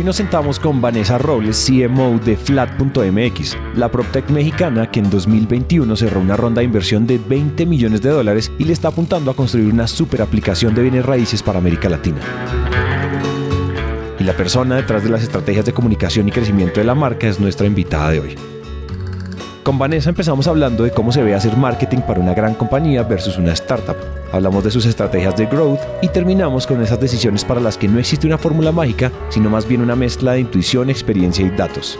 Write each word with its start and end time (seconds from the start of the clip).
Hoy 0.00 0.06
nos 0.06 0.16
sentamos 0.16 0.58
con 0.58 0.80
Vanessa 0.80 1.18
Robles, 1.18 1.62
CMO 1.68 2.18
de 2.24 2.34
Flat.mx, 2.34 3.58
la 3.74 3.90
PropTech 3.90 4.30
mexicana 4.30 4.90
que 4.90 5.00
en 5.00 5.10
2021 5.10 5.94
cerró 5.94 6.22
una 6.22 6.38
ronda 6.38 6.60
de 6.60 6.64
inversión 6.64 7.06
de 7.06 7.18
20 7.18 7.66
millones 7.66 8.00
de 8.00 8.08
dólares 8.08 8.50
y 8.58 8.64
le 8.64 8.72
está 8.72 8.88
apuntando 8.88 9.30
a 9.30 9.36
construir 9.36 9.70
una 9.70 9.86
super 9.86 10.22
aplicación 10.22 10.74
de 10.74 10.80
bienes 10.80 11.04
raíces 11.04 11.42
para 11.42 11.58
América 11.58 11.90
Latina. 11.90 12.20
Y 14.18 14.24
la 14.24 14.34
persona 14.34 14.76
detrás 14.76 15.04
de 15.04 15.10
las 15.10 15.22
estrategias 15.22 15.66
de 15.66 15.74
comunicación 15.74 16.26
y 16.28 16.32
crecimiento 16.32 16.80
de 16.80 16.86
la 16.86 16.94
marca 16.94 17.28
es 17.28 17.38
nuestra 17.38 17.66
invitada 17.66 18.10
de 18.10 18.20
hoy. 18.20 18.49
Con 19.62 19.78
Vanessa 19.78 20.08
empezamos 20.08 20.46
hablando 20.46 20.84
de 20.84 20.90
cómo 20.90 21.12
se 21.12 21.22
ve 21.22 21.34
hacer 21.34 21.54
marketing 21.54 21.98
para 21.98 22.18
una 22.18 22.32
gran 22.32 22.54
compañía 22.54 23.02
versus 23.02 23.36
una 23.36 23.52
startup. 23.52 23.96
Hablamos 24.32 24.64
de 24.64 24.70
sus 24.70 24.86
estrategias 24.86 25.36
de 25.36 25.44
growth 25.44 25.80
y 26.00 26.08
terminamos 26.08 26.66
con 26.66 26.82
esas 26.82 26.98
decisiones 26.98 27.44
para 27.44 27.60
las 27.60 27.76
que 27.76 27.86
no 27.86 27.98
existe 27.98 28.26
una 28.26 28.38
fórmula 28.38 28.72
mágica, 28.72 29.12
sino 29.28 29.50
más 29.50 29.68
bien 29.68 29.82
una 29.82 29.94
mezcla 29.94 30.32
de 30.32 30.40
intuición, 30.40 30.88
experiencia 30.88 31.44
y 31.44 31.50
datos. 31.50 31.98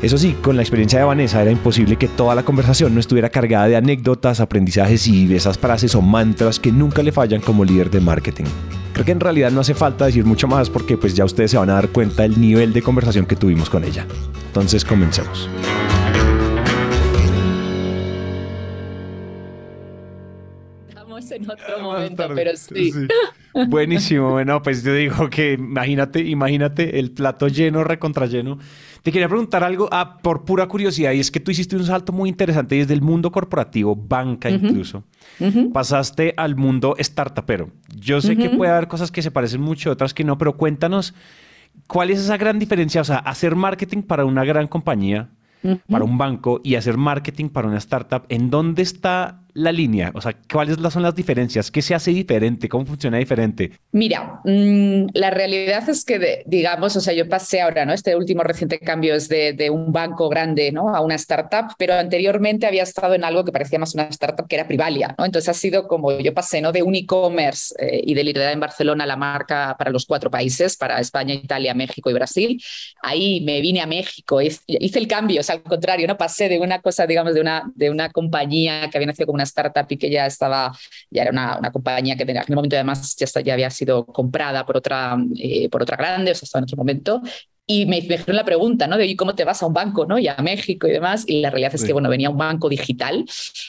Eso 0.00 0.16
sí, 0.16 0.34
con 0.40 0.56
la 0.56 0.62
experiencia 0.62 1.00
de 1.00 1.04
Vanessa 1.04 1.42
era 1.42 1.50
imposible 1.50 1.96
que 1.96 2.08
toda 2.08 2.34
la 2.34 2.44
conversación 2.44 2.94
no 2.94 3.00
estuviera 3.00 3.28
cargada 3.28 3.68
de 3.68 3.76
anécdotas, 3.76 4.40
aprendizajes 4.40 5.06
y 5.06 5.32
esas 5.34 5.58
frases 5.58 5.94
o 5.94 6.00
mantras 6.00 6.58
que 6.58 6.72
nunca 6.72 7.02
le 7.02 7.12
fallan 7.12 7.42
como 7.42 7.64
líder 7.64 7.90
de 7.90 8.00
marketing. 8.00 8.46
Creo 8.94 9.04
que 9.04 9.12
en 9.12 9.20
realidad 9.20 9.50
no 9.50 9.60
hace 9.60 9.74
falta 9.74 10.06
decir 10.06 10.24
mucho 10.24 10.48
más 10.48 10.70
porque 10.70 10.96
pues 10.96 11.14
ya 11.14 11.26
ustedes 11.26 11.50
se 11.50 11.58
van 11.58 11.68
a 11.70 11.74
dar 11.74 11.88
cuenta 11.90 12.22
del 12.22 12.40
nivel 12.40 12.72
de 12.72 12.80
conversación 12.80 13.26
que 13.26 13.36
tuvimos 13.36 13.68
con 13.68 13.84
ella. 13.84 14.06
Entonces 14.46 14.84
comencemos. 14.84 15.48
En 21.30 21.50
otro 21.50 21.80
momento, 21.80 22.28
pero 22.34 22.56
sí. 22.56 22.92
Buenísimo, 23.68 24.30
bueno, 24.30 24.62
pues 24.62 24.82
yo 24.82 24.94
digo 24.94 25.28
que 25.28 25.52
imagínate, 25.52 26.20
imagínate 26.20 26.98
el 26.98 27.10
plato 27.10 27.48
lleno, 27.48 27.84
recontra 27.84 28.26
lleno. 28.26 28.58
Te 29.02 29.10
quería 29.10 29.28
preguntar 29.28 29.64
algo 29.64 29.88
ah, 29.90 30.18
por 30.22 30.44
pura 30.44 30.66
curiosidad 30.68 31.12
y 31.12 31.20
es 31.20 31.30
que 31.30 31.40
tú 31.40 31.50
hiciste 31.50 31.76
un 31.76 31.84
salto 31.84 32.12
muy 32.12 32.28
interesante 32.28 32.76
desde 32.76 32.94
el 32.94 33.02
mundo 33.02 33.32
corporativo, 33.32 33.96
banca 33.96 34.48
incluso. 34.48 35.04
Pasaste 35.72 36.34
al 36.36 36.56
mundo 36.56 36.94
startupero. 36.98 37.70
Yo 37.94 38.20
sé 38.20 38.36
que 38.36 38.50
puede 38.50 38.70
haber 38.70 38.88
cosas 38.88 39.10
que 39.10 39.22
se 39.22 39.30
parecen 39.30 39.60
mucho, 39.60 39.90
otras 39.90 40.14
que 40.14 40.24
no, 40.24 40.38
pero 40.38 40.56
cuéntanos 40.56 41.14
cuál 41.86 42.10
es 42.10 42.20
esa 42.20 42.36
gran 42.36 42.58
diferencia, 42.58 43.00
o 43.00 43.04
sea, 43.04 43.18
hacer 43.18 43.56
marketing 43.56 44.02
para 44.02 44.24
una 44.24 44.44
gran 44.44 44.68
compañía, 44.68 45.30
para 45.88 46.04
un 46.04 46.18
banco 46.18 46.60
y 46.64 46.74
hacer 46.74 46.96
marketing 46.96 47.48
para 47.48 47.68
una 47.68 47.78
startup, 47.78 48.24
¿en 48.28 48.50
dónde 48.50 48.82
está 48.82 49.41
la 49.54 49.72
línea? 49.72 50.10
O 50.14 50.20
sea, 50.20 50.34
¿cuáles 50.50 50.78
son 50.92 51.02
las 51.02 51.14
diferencias? 51.14 51.70
¿Qué 51.70 51.82
se 51.82 51.94
hace 51.94 52.10
diferente? 52.10 52.68
¿Cómo 52.68 52.86
funciona 52.86 53.18
diferente? 53.18 53.72
Mira, 53.92 54.40
mm, 54.44 55.06
la 55.14 55.30
realidad 55.30 55.88
es 55.88 56.04
que, 56.04 56.42
digamos, 56.46 56.96
o 56.96 57.00
sea, 57.00 57.12
yo 57.12 57.28
pasé 57.28 57.60
ahora, 57.60 57.84
¿no? 57.84 57.92
Este 57.92 58.16
último 58.16 58.42
reciente 58.42 58.78
cambio 58.78 59.14
es 59.14 59.28
de, 59.28 59.70
un 59.70 59.92
banco 59.92 60.28
grande, 60.28 60.72
¿no? 60.72 60.94
A 60.94 61.00
una 61.00 61.14
startup, 61.14 61.74
pero 61.78 61.94
anteriormente 61.94 62.66
había 62.66 62.82
estado 62.82 63.14
en 63.14 63.24
algo 63.24 63.44
que 63.44 63.52
parecía 63.52 63.78
más 63.78 63.94
una 63.94 64.04
startup 64.04 64.46
que 64.46 64.56
era 64.56 64.66
Privalia, 64.66 65.14
¿no? 65.18 65.24
Entonces 65.24 65.48
ha 65.48 65.54
sido 65.54 65.86
como 65.86 66.18
yo 66.18 66.34
pasé, 66.34 66.60
¿no? 66.60 66.72
De 66.72 66.82
un 66.82 66.94
e-commerce 66.94 67.74
eh, 67.78 68.02
y 68.04 68.14
de 68.14 68.24
liderar 68.24 68.52
en 68.52 68.60
Barcelona 68.60 69.06
la 69.06 69.16
marca 69.16 69.76
para 69.78 69.90
los 69.90 70.04
cuatro 70.04 70.30
países, 70.30 70.76
para 70.76 70.98
España, 71.00 71.34
Italia, 71.34 71.74
México 71.74 72.10
y 72.10 72.14
Brasil. 72.14 72.62
Ahí 73.02 73.40
me 73.42 73.60
vine 73.60 73.80
a 73.80 73.86
México, 73.86 74.40
hice 74.40 74.98
el 74.98 75.06
cambio, 75.06 75.40
o 75.40 75.42
sea, 75.42 75.56
al 75.56 75.62
contrario, 75.62 76.06
¿no? 76.06 76.16
Pasé 76.16 76.48
de 76.48 76.58
una 76.58 76.80
cosa, 76.80 77.06
digamos, 77.06 77.34
de 77.34 77.40
una, 77.40 77.70
de 77.74 77.90
una 77.90 78.10
compañía 78.10 78.88
que 78.90 78.98
había 78.98 79.06
nacido 79.06 79.26
como 79.26 79.36
una 79.36 79.41
startup 79.44 79.86
y 79.88 79.96
que 79.96 80.10
ya 80.10 80.26
estaba, 80.26 80.72
ya 81.10 81.22
era 81.22 81.30
una, 81.30 81.58
una 81.58 81.70
compañía 81.70 82.16
que 82.16 82.22
en 82.22 82.38
aquel 82.38 82.56
momento 82.56 82.76
además 82.76 83.16
ya, 83.16 83.26
ya 83.42 83.52
había 83.54 83.70
sido 83.70 84.06
comprada 84.06 84.64
por 84.66 84.76
otra, 84.76 85.16
eh, 85.38 85.68
por 85.68 85.82
otra 85.82 85.96
grande, 85.96 86.32
o 86.32 86.34
sea, 86.34 86.46
estaba 86.46 86.60
en 86.60 86.64
otro 86.64 86.76
momento, 86.76 87.22
y 87.72 87.86
me, 87.86 88.00
dijeron 88.00 88.36
la 88.36 88.44
pregunta, 88.44 88.86
¿no? 88.86 88.98
De 88.98 89.16
cómo 89.16 89.34
te 89.34 89.44
vas 89.44 89.62
a 89.62 89.66
un 89.66 89.72
banco, 89.72 90.04
¿no? 90.04 90.18
Y 90.18 90.28
a 90.28 90.36
México 90.36 90.86
y 90.86 90.92
demás. 90.92 91.24
Y 91.26 91.40
la 91.40 91.48
realidad 91.48 91.74
es 91.74 91.84
que, 91.84 91.92
bueno, 91.92 92.10
venía 92.10 92.28
un 92.28 92.36
banco 92.36 92.68
digital 92.68 93.24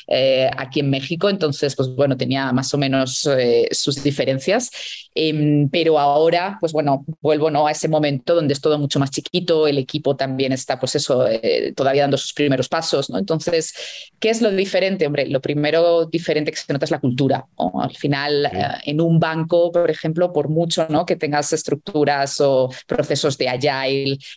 eh, 0.08 0.50
aquí 0.58 0.82
en 0.82 0.90
México, 0.90 1.30
entonces, 1.30 1.76
pues 1.76 1.90
bueno, 1.96 2.18
tenía 2.18 2.52
más 2.52 2.74
o 2.74 2.78
menos 2.78 3.26
eh, 3.28 3.70
sus 3.72 4.04
diferencias. 4.04 4.72
Em, 5.16 5.70
pero 5.70 6.00
ahora, 6.00 6.58
pues 6.60 6.74
bueno, 6.74 7.06
vuelvo 7.22 7.52
¿no? 7.52 7.68
a 7.68 7.72
ese 7.72 7.88
momento 7.88 8.36
donde 8.36 8.54
es 8.54 8.62
todo 8.62 8.80
mucho 8.80 9.00
más 9.00 9.12
chiquito, 9.12 9.68
el 9.68 9.78
equipo 9.78 10.16
también 10.16 10.52
está, 10.52 10.80
pues 10.80 10.96
eso, 10.96 11.28
eh, 11.28 11.72
todavía 11.76 12.02
dando 12.02 12.18
sus 12.18 12.34
primeros 12.34 12.68
pasos, 12.68 13.10
¿no? 13.10 13.20
Entonces, 13.20 13.74
¿qué 14.20 14.32
es 14.32 14.42
lo 14.42 14.52
diferente? 14.52 15.06
Hombre, 15.06 15.28
lo 15.28 15.40
primero 15.40 16.06
diferente 16.08 16.52
que 16.52 16.58
se 16.58 16.74
nota 16.74 16.86
es 16.86 16.92
la 16.92 17.00
cultura. 17.00 17.46
Al 17.80 17.96
final, 17.96 18.50
en 18.84 19.00
un 19.00 19.20
banco, 19.20 19.72
por 19.72 19.90
ejemplo, 19.90 20.34
por 20.34 20.50
mucho 20.50 20.88
¿no? 20.90 21.06
que 21.06 21.16
tengas 21.16 21.54
estructuras 21.54 22.42
o 22.42 22.70
procesos 22.88 23.38
de 23.38 23.50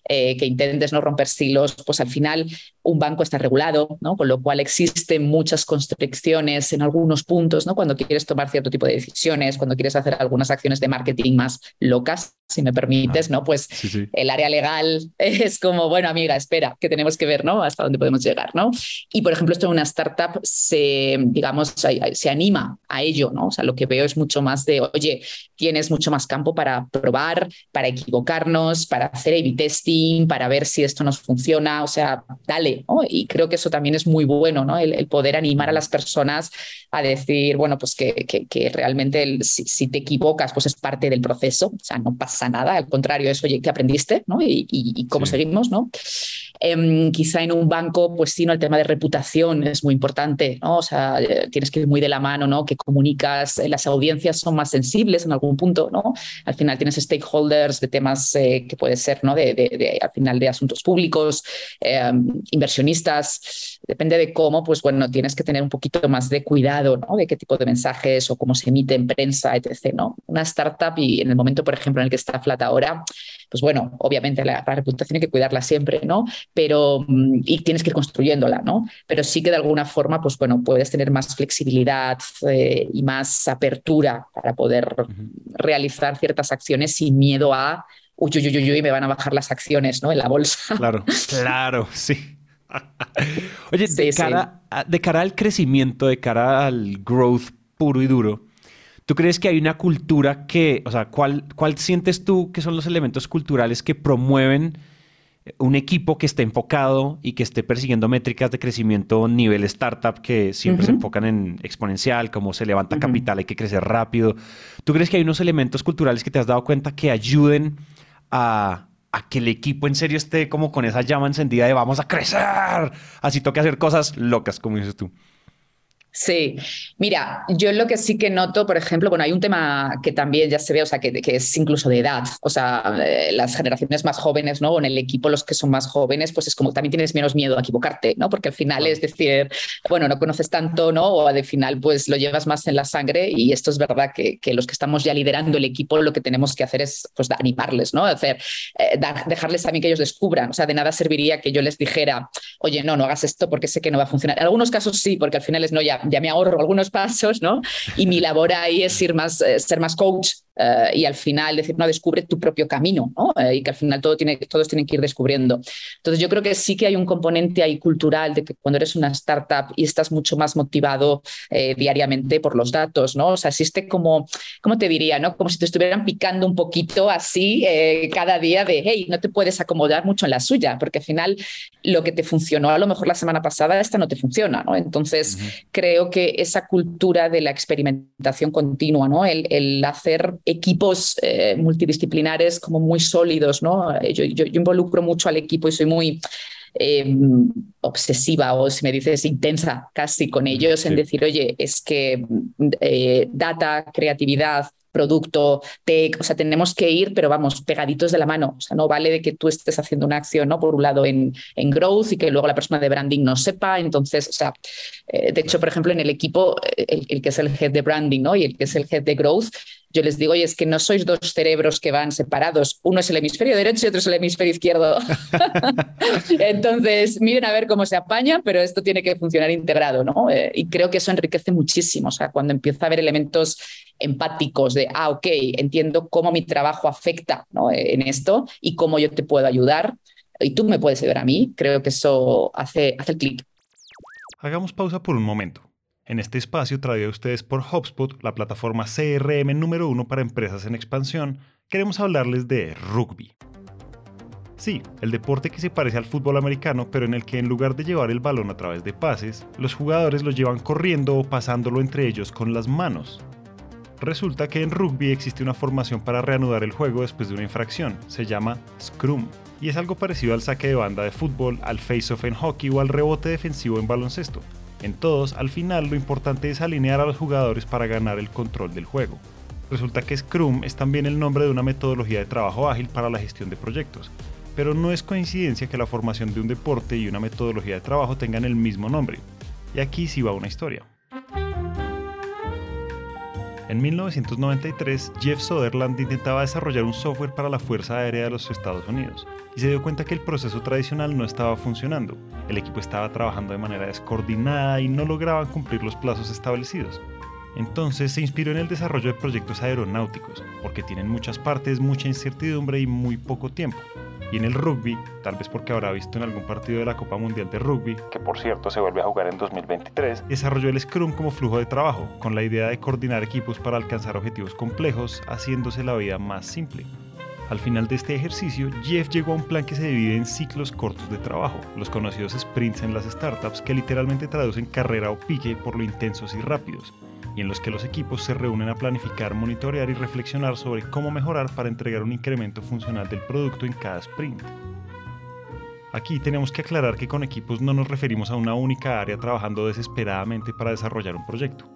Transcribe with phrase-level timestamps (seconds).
[0.09, 2.47] eh, que intentes no romper silos, pues al final
[2.87, 4.17] un banco está regulado, ¿no?
[4.17, 7.75] con lo cual existen muchas constricciones en algunos puntos, ¿no?
[7.75, 11.61] cuando quieres tomar cierto tipo de decisiones, cuando quieres hacer algunas acciones de marketing más
[11.81, 13.43] locas, si me permites, ¿no?
[13.43, 13.69] pues
[14.13, 17.63] el área legal es como, bueno, amiga, espera, que tenemos que ver ¿no?
[17.63, 18.51] hasta dónde podemos llegar.
[18.55, 18.71] ¿no?
[19.13, 21.75] Y, por ejemplo, esto en una startup se, digamos,
[22.13, 23.31] se anima a ello.
[23.33, 23.49] ¿no?
[23.49, 25.23] O sea, lo que veo es mucho más de, oye,
[25.57, 30.85] tienes mucho más campo para probar, para equivocarnos, para hacer A-B testing, para ver si
[30.85, 32.76] esto nos funciona, o sea, dale,
[33.09, 34.79] y creo que eso también es muy bueno, ¿no?
[34.79, 36.51] El, poder animar a las personas
[36.91, 41.69] a decir, bueno, pues que, que, realmente si, te equivocas, pues es parte del proceso,
[41.69, 44.25] o sea, no pasa nada, al contrario, es, oye, ¿qué aprendiste?
[44.27, 44.41] ¿no?
[44.41, 45.91] Y, y, cómo seguimos, ¿no?
[46.61, 48.53] Em, quizá en un banco, pues sí, ¿no?
[48.53, 50.79] el tema de reputación es muy importante, ¿no?
[50.79, 52.65] O sea, eh, tienes que ir muy de la mano, ¿no?
[52.65, 56.15] Que comunicas, eh, las audiencias son más sensibles en algún punto, ¿no?
[56.45, 59.35] Al final tienes stakeholders de temas eh, que puede ser, ¿no?
[59.35, 61.43] De, de, al final de asuntos públicos,
[61.81, 66.97] em, inversionistas, depende de cómo, pues bueno, tienes que tener un poquito más de cuidado,
[66.97, 67.17] ¿no?
[67.17, 70.17] De qué tipo de mensajes o cómo se emite en prensa, etc., ¿no?
[70.27, 73.05] Una startup y en el momento, por ejemplo, en el que está Flat ahora,
[73.49, 76.25] pues bueno, obviamente la, reputación hay que cuidarla siempre, ¿no?
[76.53, 78.87] Pero, mm, y tienes que ir construyéndola, ¿no?
[79.07, 83.47] Pero sí que de alguna forma, pues bueno, puedes tener más flexibilidad eh, y más
[83.49, 84.95] apertura para poder
[85.55, 87.87] realizar ciertas acciones sin miedo a,
[88.17, 90.11] uy, uy, uy, uy, me van a bajar las acciones, ¿no?
[90.11, 90.77] En la bolsa.
[90.77, 92.36] Claro, claro, sí.
[93.73, 98.47] Oye, de, cara, de cara al crecimiento, de cara al growth puro y duro,
[99.07, 102.75] ¿Tú crees que hay una cultura que, o sea, ¿cuál, cuál sientes tú que son
[102.75, 104.79] los elementos culturales que promueven
[105.59, 110.53] un equipo que esté enfocado y que esté persiguiendo métricas de crecimiento nivel startup que
[110.53, 114.35] siempre se enfocan en exponencial, como se levanta capital, hay que crecer rápido.
[114.83, 117.77] ¿Tú crees que hay unos elementos culturales que te has dado cuenta que ayuden
[118.33, 122.01] a, a que el equipo en serio esté como con esa llama encendida de vamos
[122.01, 122.93] a crecer?
[123.23, 125.11] Así toca hacer cosas locas, como dices tú.
[126.19, 126.57] Sí,
[126.97, 130.49] mira, yo lo que sí que noto, por ejemplo, bueno, hay un tema que también
[130.49, 133.55] ya se ve, o sea, que, que es incluso de edad, o sea, eh, las
[133.55, 134.71] generaciones más jóvenes, ¿no?
[134.71, 137.35] O en el equipo los que son más jóvenes, pues es como también tienes menos
[137.35, 138.31] miedo a equivocarte, ¿no?
[138.31, 139.51] Porque al final es decir,
[139.91, 141.05] bueno, no conoces tanto, ¿no?
[141.07, 144.39] O al final pues lo llevas más en la sangre y esto es verdad que,
[144.39, 147.31] que los que estamos ya liderando el equipo lo que tenemos que hacer es pues
[147.31, 148.07] animarles, ¿no?
[148.07, 148.39] Hacer,
[148.79, 152.31] eh, dejarles también que ellos descubran, o sea, de nada serviría que yo les dijera,
[152.61, 154.39] oye, no, no hagas esto porque sé que no va a funcionar.
[154.39, 157.43] En algunos casos sí, porque al final es no, ya ya me ahorro algunos pasos,
[157.43, 157.61] ¿no?
[157.97, 161.57] Y mi labor ahí es ir más, eh, ser más coach eh, y al final
[161.57, 163.33] decir, no, descubre tu propio camino, ¿no?
[163.41, 165.61] Eh, y que al final todo tiene, todos tienen que ir descubriendo.
[165.99, 168.97] Entonces yo creo que sí que hay un componente ahí cultural de que cuando eres
[168.97, 173.29] una startup y estás mucho más motivado diariamente por los datos, ¿no?
[173.29, 174.27] O sea, existe como,
[174.61, 175.37] ¿cómo te diría, no?
[175.37, 177.67] Como si te estuvieran picando un poquito así
[178.13, 181.37] cada día de, hey, no te puedes acomodar mucho en la suya, porque al final
[181.83, 184.77] lo que te funcionó a lo mejor la semana pasada, esta no te funciona, ¿no?
[184.77, 185.39] Entonces
[185.71, 189.25] creo que esa cultura de la experimentación continua, ¿no?
[189.25, 193.95] El, hacer equipos eh, multidisciplinares como muy sólidos, ¿no?
[194.01, 196.21] Eh, yo, yo, involucro mucho al equipo y soy muy
[196.75, 197.51] em,
[197.81, 202.25] obsesiva o si me dices intensa casi con ellos en decir, oye, es que
[202.81, 208.25] eh, data, creatividad, producto, tech, o sea, tenemos que ir, pero vamos, pegaditos de la
[208.25, 208.55] mano.
[208.57, 210.59] O sea, no vale de que tú estés haciendo una acción, ¿no?
[210.59, 213.79] Por un lado en, en growth y que luego la persona de branding no sepa.
[213.79, 214.55] Entonces, o sea,
[215.09, 217.83] eh, de hecho, por ejemplo, en el equipo, el, el, que es el head de
[217.83, 218.37] branding, ¿no?
[218.37, 219.49] Y el que es el head de growth,
[219.97, 223.09] yo les digo, oye, es que no sois dos cerebros que van separados, uno es
[223.11, 224.99] el hemisferio derecho y otro es el hemisferio izquierdo.
[226.39, 230.29] Entonces, miren a ver cómo se apaña, pero esto tiene que funcionar integrado, ¿no?
[230.31, 233.59] Eh, y creo que eso enriquece muchísimo, o sea, cuando empieza a haber elementos
[233.99, 235.27] empáticos de, ah, ok,
[235.57, 237.71] entiendo cómo mi trabajo afecta ¿no?
[237.73, 239.95] en esto y cómo yo te puedo ayudar
[240.39, 243.45] y tú me puedes ayudar a mí, creo que eso hace, hace el clic.
[244.39, 245.66] Hagamos pausa por un momento.
[246.09, 250.65] En este espacio traído a ustedes por HubSpot, la plataforma CRM número uno para empresas
[250.65, 251.39] en expansión,
[251.69, 253.33] queremos hablarles de rugby.
[254.55, 257.75] Sí, el deporte que se parece al fútbol americano, pero en el que en lugar
[257.75, 261.81] de llevar el balón a través de pases, los jugadores lo llevan corriendo o pasándolo
[261.81, 263.21] entre ellos con las manos.
[264.01, 267.99] Resulta que en rugby existe una formación para reanudar el juego después de una infracción,
[268.07, 269.27] se llama Scrum,
[269.61, 272.79] y es algo parecido al saque de banda de fútbol, al face-off en hockey o
[272.79, 274.41] al rebote defensivo en baloncesto.
[274.83, 278.75] En todos, al final lo importante es alinear a los jugadores para ganar el control
[278.75, 279.19] del juego.
[279.71, 283.19] Resulta que Scrum es también el nombre de una metodología de trabajo ágil para la
[283.19, 284.11] gestión de proyectos,
[284.55, 288.17] pero no es coincidencia que la formación de un deporte y una metodología de trabajo
[288.17, 289.19] tengan el mismo nombre.
[289.75, 290.85] Y aquí sí va una historia.
[293.69, 298.87] En 1993, Jeff Soderland intentaba desarrollar un software para la Fuerza Aérea de los Estados
[298.87, 299.27] Unidos
[299.57, 302.17] y se dio cuenta que el proceso tradicional no estaba funcionando.
[302.49, 307.01] El equipo estaba trabajando de manera descoordinada y no lograban cumplir los plazos establecidos.
[307.57, 312.81] Entonces se inspiró en el desarrollo de proyectos aeronáuticos, porque tienen muchas partes, mucha incertidumbre
[312.81, 313.79] y muy poco tiempo.
[314.33, 317.17] Y en el rugby, tal vez porque habrá visto en algún partido de la Copa
[317.17, 321.13] Mundial de Rugby, que por cierto se vuelve a jugar en 2023, desarrolló el Scrum
[321.13, 325.85] como flujo de trabajo, con la idea de coordinar equipos para alcanzar objetivos complejos, haciéndose
[325.85, 326.85] la vida más simple.
[327.49, 330.73] Al final de este ejercicio, Jeff llegó a un plan que se divide en ciclos
[330.73, 335.55] cortos de trabajo, los conocidos sprints en las startups, que literalmente traducen carrera o pique
[335.55, 336.93] por lo intensos y rápidos,
[337.37, 341.11] y en los que los equipos se reúnen a planificar, monitorear y reflexionar sobre cómo
[341.11, 344.43] mejorar para entregar un incremento funcional del producto en cada sprint.
[345.93, 349.67] Aquí tenemos que aclarar que con equipos no nos referimos a una única área trabajando
[349.67, 351.67] desesperadamente para desarrollar un proyecto.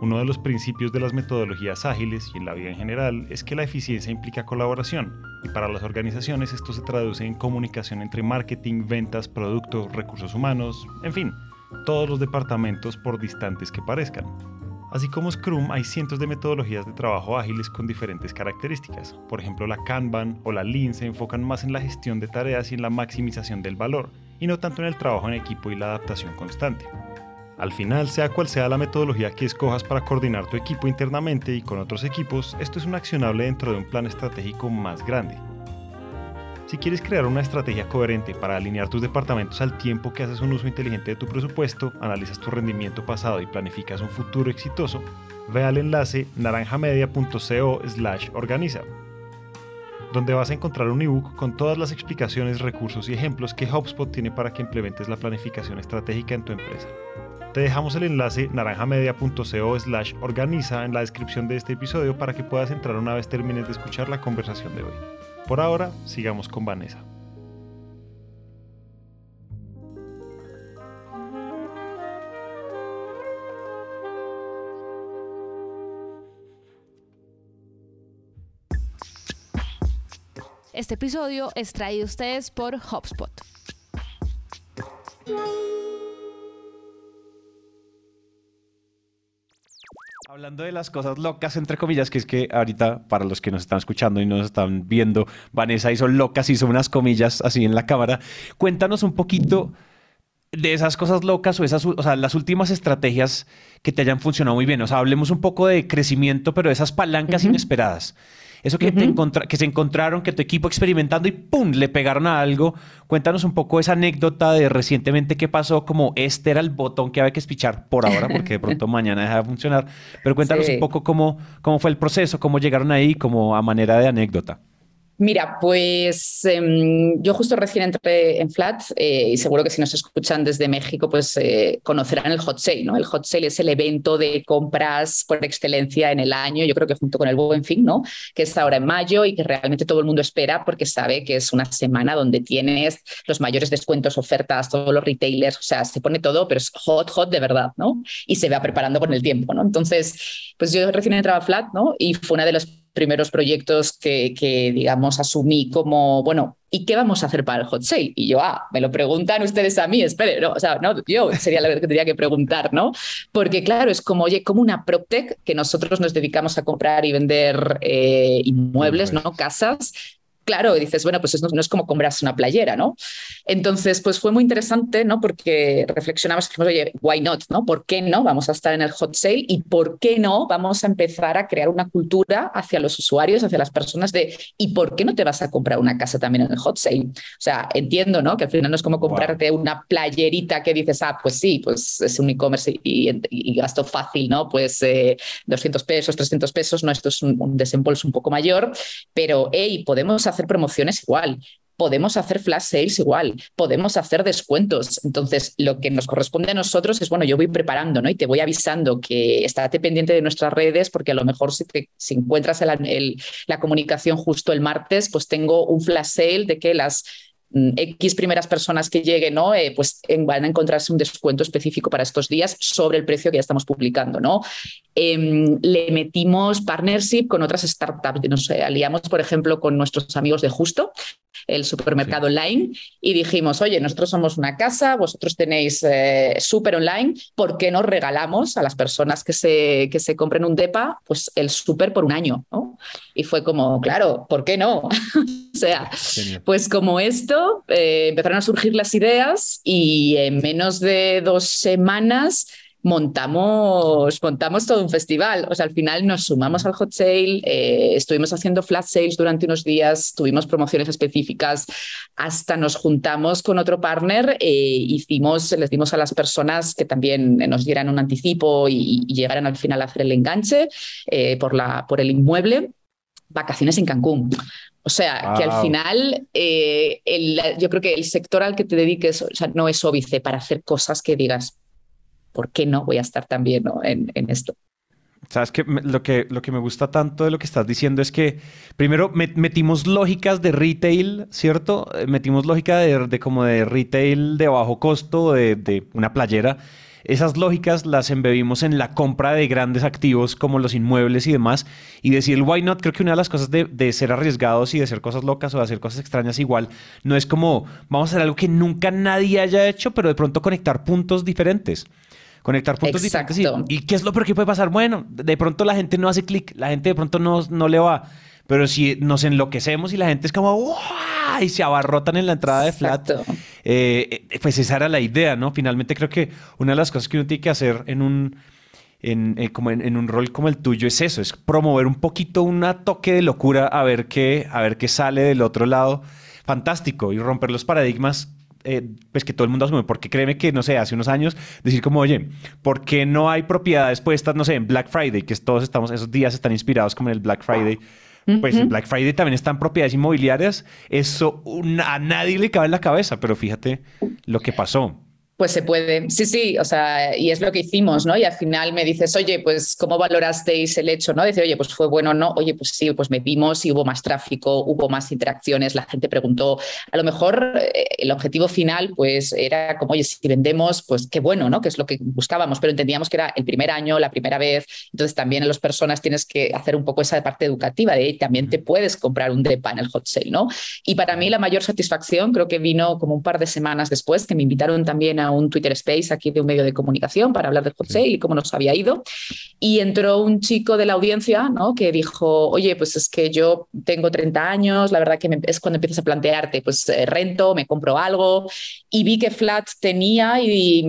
[0.00, 3.42] Uno de los principios de las metodologías ágiles y en la vida en general es
[3.42, 5.12] que la eficiencia implica colaboración,
[5.42, 10.86] y para las organizaciones esto se traduce en comunicación entre marketing, ventas, productos, recursos humanos,
[11.02, 11.34] en fin,
[11.84, 14.57] todos los departamentos por distantes que parezcan.
[14.90, 19.14] Así como Scrum, hay cientos de metodologías de trabajo ágiles con diferentes características.
[19.28, 22.72] Por ejemplo, la Kanban o la Lean se enfocan más en la gestión de tareas
[22.72, 25.76] y en la maximización del valor, y no tanto en el trabajo en equipo y
[25.76, 26.86] la adaptación constante.
[27.58, 31.60] Al final, sea cual sea la metodología que escojas para coordinar tu equipo internamente y
[31.60, 35.36] con otros equipos, esto es un accionable dentro de un plan estratégico más grande.
[36.68, 40.52] Si quieres crear una estrategia coherente para alinear tus departamentos al tiempo que haces un
[40.52, 45.02] uso inteligente de tu presupuesto, analizas tu rendimiento pasado y planificas un futuro exitoso,
[45.48, 48.82] ve al enlace naranjamedia.co/organiza.
[50.12, 54.10] donde vas a encontrar un ebook con todas las explicaciones, recursos y ejemplos que HubSpot
[54.10, 56.88] tiene para que implementes la planificación estratégica en tu empresa.
[57.52, 62.42] Te dejamos el enlace naranjamedia.co slash organiza en la descripción de este episodio para que
[62.42, 64.94] puedas entrar una vez termines de escuchar la conversación de hoy.
[65.48, 67.02] Por ahora, sigamos con Vanessa.
[80.74, 83.30] Este episodio es traído a ustedes por HubSpot.
[90.30, 93.62] Hablando de las cosas locas, entre comillas, que es que ahorita, para los que nos
[93.62, 97.86] están escuchando y nos están viendo, Vanessa hizo locas, hizo unas comillas así en la
[97.86, 98.20] cámara.
[98.58, 99.72] Cuéntanos un poquito
[100.52, 103.46] de esas cosas locas o esas, o sea, las últimas estrategias
[103.80, 104.82] que te hayan funcionado muy bien.
[104.82, 108.14] O sea, hablemos un poco de crecimiento, pero de esas palancas inesperadas.
[108.62, 108.92] Eso que,
[109.48, 111.70] que se encontraron, que tu equipo experimentando y ¡pum!
[111.72, 112.74] le pegaron a algo.
[113.06, 117.20] Cuéntanos un poco esa anécdota de recientemente qué pasó, como este era el botón que
[117.20, 119.86] había que espichar por ahora, porque de pronto mañana deja de funcionar.
[120.22, 123.98] Pero cuéntanos un poco cómo, cómo fue el proceso, cómo llegaron ahí, como a manera
[123.98, 124.60] de anécdota.
[125.20, 129.92] Mira, pues em, yo justo recién entré en Flat eh, y seguro que si nos
[129.92, 132.96] escuchan desde México, pues eh, conocerán el Hot Sale, ¿no?
[132.96, 136.86] El Hot Sale es el evento de compras por excelencia en el año, yo creo
[136.86, 138.02] que junto con el Buen Fin, ¿no?
[138.32, 141.34] Que es ahora en mayo y que realmente todo el mundo espera porque sabe que
[141.34, 146.00] es una semana donde tienes los mayores descuentos, ofertas, todos los retailers, o sea, se
[146.00, 148.04] pone todo, pero es hot, hot de verdad, ¿no?
[148.28, 149.62] Y se va preparando con el tiempo, ¿no?
[149.62, 151.96] Entonces, pues yo recién entraba a Flat, ¿no?
[151.98, 156.96] Y fue una de los primeros proyectos que, que, digamos, asumí como, bueno, ¿y qué
[156.96, 158.12] vamos a hacer para el hot sale?
[158.16, 161.32] Y yo, ah, me lo preguntan ustedes a mí, espere, no, o sea, no, yo
[161.32, 162.90] sería la que tendría que preguntar, ¿no?
[163.30, 167.12] Porque claro, es como, oye, como una PropTech que nosotros nos dedicamos a comprar y
[167.12, 169.32] vender eh, inmuebles, ¿no?
[169.36, 169.92] Casas,
[170.48, 172.96] claro, dices, bueno, pues no, no, es como comprarse una playera, ¿no?
[173.44, 175.20] Entonces, pues fue muy interesante, ¿no?
[175.20, 177.66] Porque reflexionamos, oye, why not, ¿no?
[177.66, 180.84] ¿Por qué no vamos a estar en el hot sale y por qué no vamos
[180.84, 184.96] a empezar a crear una cultura hacia los usuarios, hacia las personas de, ¿y por
[184.96, 187.08] qué no te vas a comprar una casa también en el hot sale?
[187.10, 188.38] O sea, entiendo, ¿no?
[188.38, 192.00] Que al final no es como comprarte una playerita que dices, ah, pues sí, pues
[192.00, 193.12] es un e-commerce y,
[193.58, 194.48] gasto fácil, ¿no?
[194.48, 198.72] Pues 200 eh, pesos, 300 pesos, no, esto es un, un desembolso un poco mayor,
[199.12, 201.38] pero, hey, podemos hacer hacer promociones igual,
[201.78, 205.00] podemos hacer flash sales igual, podemos hacer descuentos.
[205.04, 208.10] Entonces, lo que nos corresponde a nosotros es, bueno, yo voy preparando, ¿no?
[208.10, 211.64] Y te voy avisando que estate pendiente de nuestras redes, porque a lo mejor si,
[211.64, 212.62] te, si encuentras
[213.46, 217.04] la comunicación justo el martes, pues tengo un flash sale de que las
[217.50, 219.54] X primeras personas que lleguen, ¿no?
[219.54, 223.36] Eh, pues van a encontrarse un descuento específico para estos días sobre el precio que
[223.36, 224.42] ya estamos publicando, ¿no?
[224.94, 230.48] Em, le metimos partnership con otras startups, nos aliamos, por ejemplo, con nuestros amigos de
[230.48, 230.92] Justo,
[231.46, 237.14] el supermercado online, y dijimos, oye, nosotros somos una casa, vosotros tenéis eh, súper online,
[237.34, 241.30] ¿por qué no regalamos a las personas que se, que se compren un DEPA pues
[241.34, 242.44] el súper por un año?
[242.50, 242.78] ¿no?
[243.18, 244.78] Y fue como, claro, ¿por qué no?
[244.84, 245.90] o sea,
[246.44, 252.46] pues como esto, eh, empezaron a surgir las ideas y en menos de dos semanas
[252.82, 255.46] montamos, montamos todo un festival.
[255.50, 259.46] O sea, al final nos sumamos al hot sale, eh, estuvimos haciendo flash sales durante
[259.46, 261.66] unos días, tuvimos promociones específicas,
[262.16, 267.36] hasta nos juntamos con otro partner, eh, hicimos, les dimos a las personas que también
[267.36, 270.68] nos dieran un anticipo y, llegaran al final a hacer el enganche
[271.06, 272.70] eh, por, la, por el inmueble,
[273.28, 274.30] vacaciones en Cancún.
[274.82, 279.28] O sea, que al final yo creo que el sector al que te dediques o
[279.32, 281.58] sea, no es óbice para hacer cosas que digas,
[282.32, 284.54] ¿por qué no voy a estar también en, esto?
[285.28, 288.10] Sabes que lo, que lo que me gusta tanto de lo que estás diciendo es
[288.12, 288.38] que
[288.76, 291.86] primero metimos lógicas de retail, ¿cierto?
[291.94, 296.58] Eh, metimos lógica de, como de retail de bajo costo, de, una playera.
[297.08, 301.66] Esas lógicas las embebimos en la compra de grandes activos como los inmuebles y demás.
[302.02, 304.78] Y decir why not, creo que una de las cosas de, de, ser arriesgados y
[304.78, 306.68] de hacer cosas locas o de hacer cosas extrañas igual,
[307.02, 310.42] no es como vamos a hacer algo que nunca nadie haya hecho, pero de pronto
[310.42, 311.86] conectar puntos diferentes
[312.42, 313.34] conectar puntos Exacto.
[313.34, 313.66] diferentes.
[313.68, 314.70] ¿Y, qué es lo peor que puede pasar?
[314.70, 317.78] Bueno, de pronto la gente no hace clic, la gente de pronto no, no le
[317.78, 318.04] va.
[318.46, 320.74] Pero si nos enloquecemos y la gente es como ¡Wow!
[321.42, 323.10] y se abarrotan en la entrada de Flat,
[323.70, 325.52] eh, eh, pues esa era la idea, ¿no?
[325.52, 328.36] Finalmente creo que una de las cosas que uno tiene que hacer en un,
[329.02, 332.64] eh, como en, un rol como el tuyo es eso, es promover un poquito un
[332.84, 336.02] toque de locura a ver qué, a ver qué sale del otro lado.
[336.46, 338.34] Fantástico y romper los paradigmas
[339.12, 341.80] pues que todo el mundo asume, porque créeme que, no sé, hace unos años, decir
[341.80, 342.28] como, oye,
[342.60, 345.22] ¿por qué no hay propiedades puestas, no sé, en Black Friday?
[345.22, 347.78] Que todos estamos, esos días están inspirados como en el Black Friday.
[348.40, 350.64] Pues el Black Friday también está en propiedades inmobiliarias.
[350.88, 351.42] Eso
[351.84, 353.82] a nadie le cabe en la cabeza, pero fíjate
[354.24, 355.00] lo que pasó.
[355.38, 358.16] Pues se puede, sí, sí, o sea, y es lo que hicimos, ¿no?
[358.16, 361.24] Y al final me dices, oye, pues, ¿cómo valorasteis el hecho, no?
[361.24, 364.02] Dice, oye, pues fue bueno no, oye, pues sí, pues me vimos y hubo más
[364.02, 366.58] tráfico, hubo más interacciones, la gente preguntó.
[366.90, 371.20] A lo mejor eh, el objetivo final, pues, era como, oye, si vendemos, pues qué
[371.20, 371.60] bueno, ¿no?
[371.60, 374.66] Que es lo que buscábamos, pero entendíamos que era el primer año, la primera vez,
[374.92, 378.50] entonces también en las personas tienes que hacer un poco esa parte educativa de, también
[378.50, 380.48] te puedes comprar un DEPA en el hot sale, ¿no?
[380.84, 384.26] Y para mí la mayor satisfacción creo que vino como un par de semanas después,
[384.26, 387.48] que me invitaron también a un Twitter Space aquí de un medio de comunicación para
[387.48, 389.02] hablar del hot sale y cómo nos había ido.
[389.60, 391.74] Y entró un chico de la audiencia ¿no?
[391.74, 395.76] que dijo, oye, pues es que yo tengo 30 años, la verdad que es cuando
[395.76, 398.50] empiezas a plantearte, pues eh, rento, me compro algo.
[398.90, 400.86] Y vi que Flat tenía y,